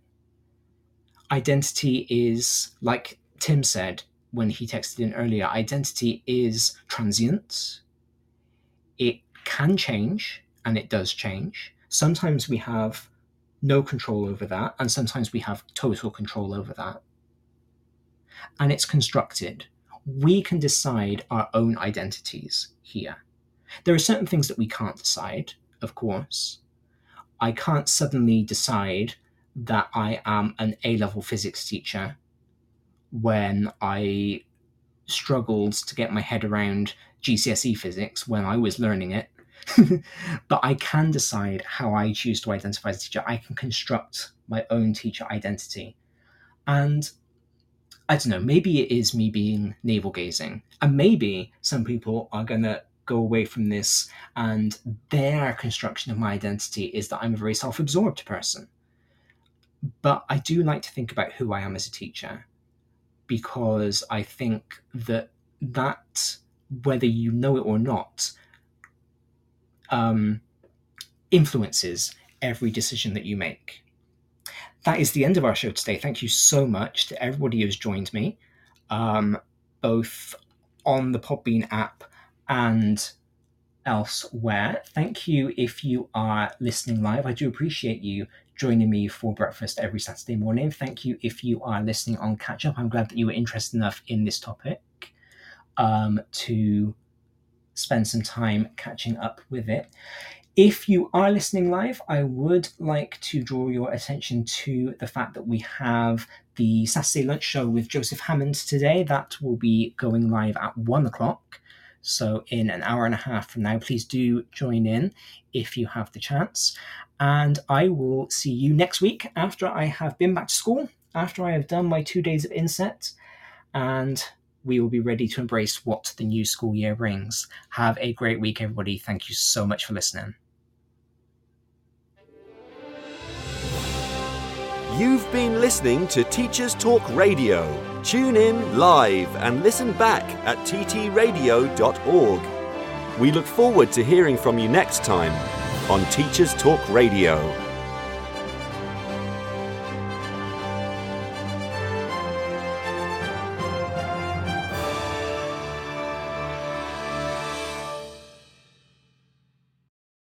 [1.31, 7.79] Identity is, like Tim said when he texted in earlier, identity is transient.
[8.99, 11.73] It can change, and it does change.
[11.89, 13.09] Sometimes we have
[13.65, 17.01] no control over that, and sometimes we have total control over that.
[18.59, 19.65] And it's constructed.
[20.05, 23.17] We can decide our own identities here.
[23.83, 26.59] There are certain things that we can't decide, of course,
[27.39, 29.15] I can't suddenly decide
[29.55, 32.17] that I am an A level physics teacher
[33.11, 34.43] when I
[35.05, 39.29] struggled to get my head around GCSE physics when I was learning it.
[40.47, 43.23] but I can decide how I choose to identify as a teacher.
[43.25, 45.95] I can construct my own teacher identity.
[46.67, 47.09] And
[48.07, 50.61] I don't know, maybe it is me being navel gazing.
[50.81, 54.77] And maybe some people are going to go away from this and
[55.09, 58.67] their construction of my identity is that I'm a very self absorbed person.
[60.01, 62.45] But I do like to think about who I am as a teacher
[63.27, 65.29] because I think that
[65.61, 66.37] that,
[66.83, 68.31] whether you know it or not,
[69.89, 70.41] um,
[71.31, 73.83] influences every decision that you make.
[74.83, 75.97] That is the end of our show today.
[75.97, 78.37] Thank you so much to everybody who's joined me,
[78.89, 79.37] um,
[79.81, 80.35] both
[80.85, 82.03] on the Podbean app
[82.47, 83.11] and
[83.85, 84.83] elsewhere.
[84.93, 87.25] Thank you if you are listening live.
[87.25, 90.71] I do appreciate you joining me for breakfast every Saturday morning.
[90.71, 92.77] Thank you if you are listening on catch up.
[92.77, 94.81] I'm glad that you were interested enough in this topic
[95.77, 96.93] um, to
[97.76, 99.88] spend some time catching up with it.
[100.56, 105.34] If you are listening live, I would like to draw your attention to the fact
[105.34, 109.03] that we have the Saturday lunch show with Joseph Hammond today.
[109.03, 111.60] That will be going live at one o'clock.
[112.02, 115.14] So, in an hour and a half from now, please do join in
[115.53, 116.77] if you have the chance.
[117.19, 121.43] And I will see you next week after I have been back to school, after
[121.43, 123.11] I have done my two days of inset,
[123.73, 124.23] and
[124.65, 127.47] we will be ready to embrace what the new school year brings.
[127.69, 128.97] Have a great week, everybody.
[128.97, 130.35] Thank you so much for listening.
[134.97, 138.01] You've been listening to Teachers Talk Radio.
[138.01, 142.41] Tune in live and listen back at ttradio.org.
[143.19, 145.33] We look forward to hearing from you next time
[145.89, 147.64] on Teachers Talk Radio.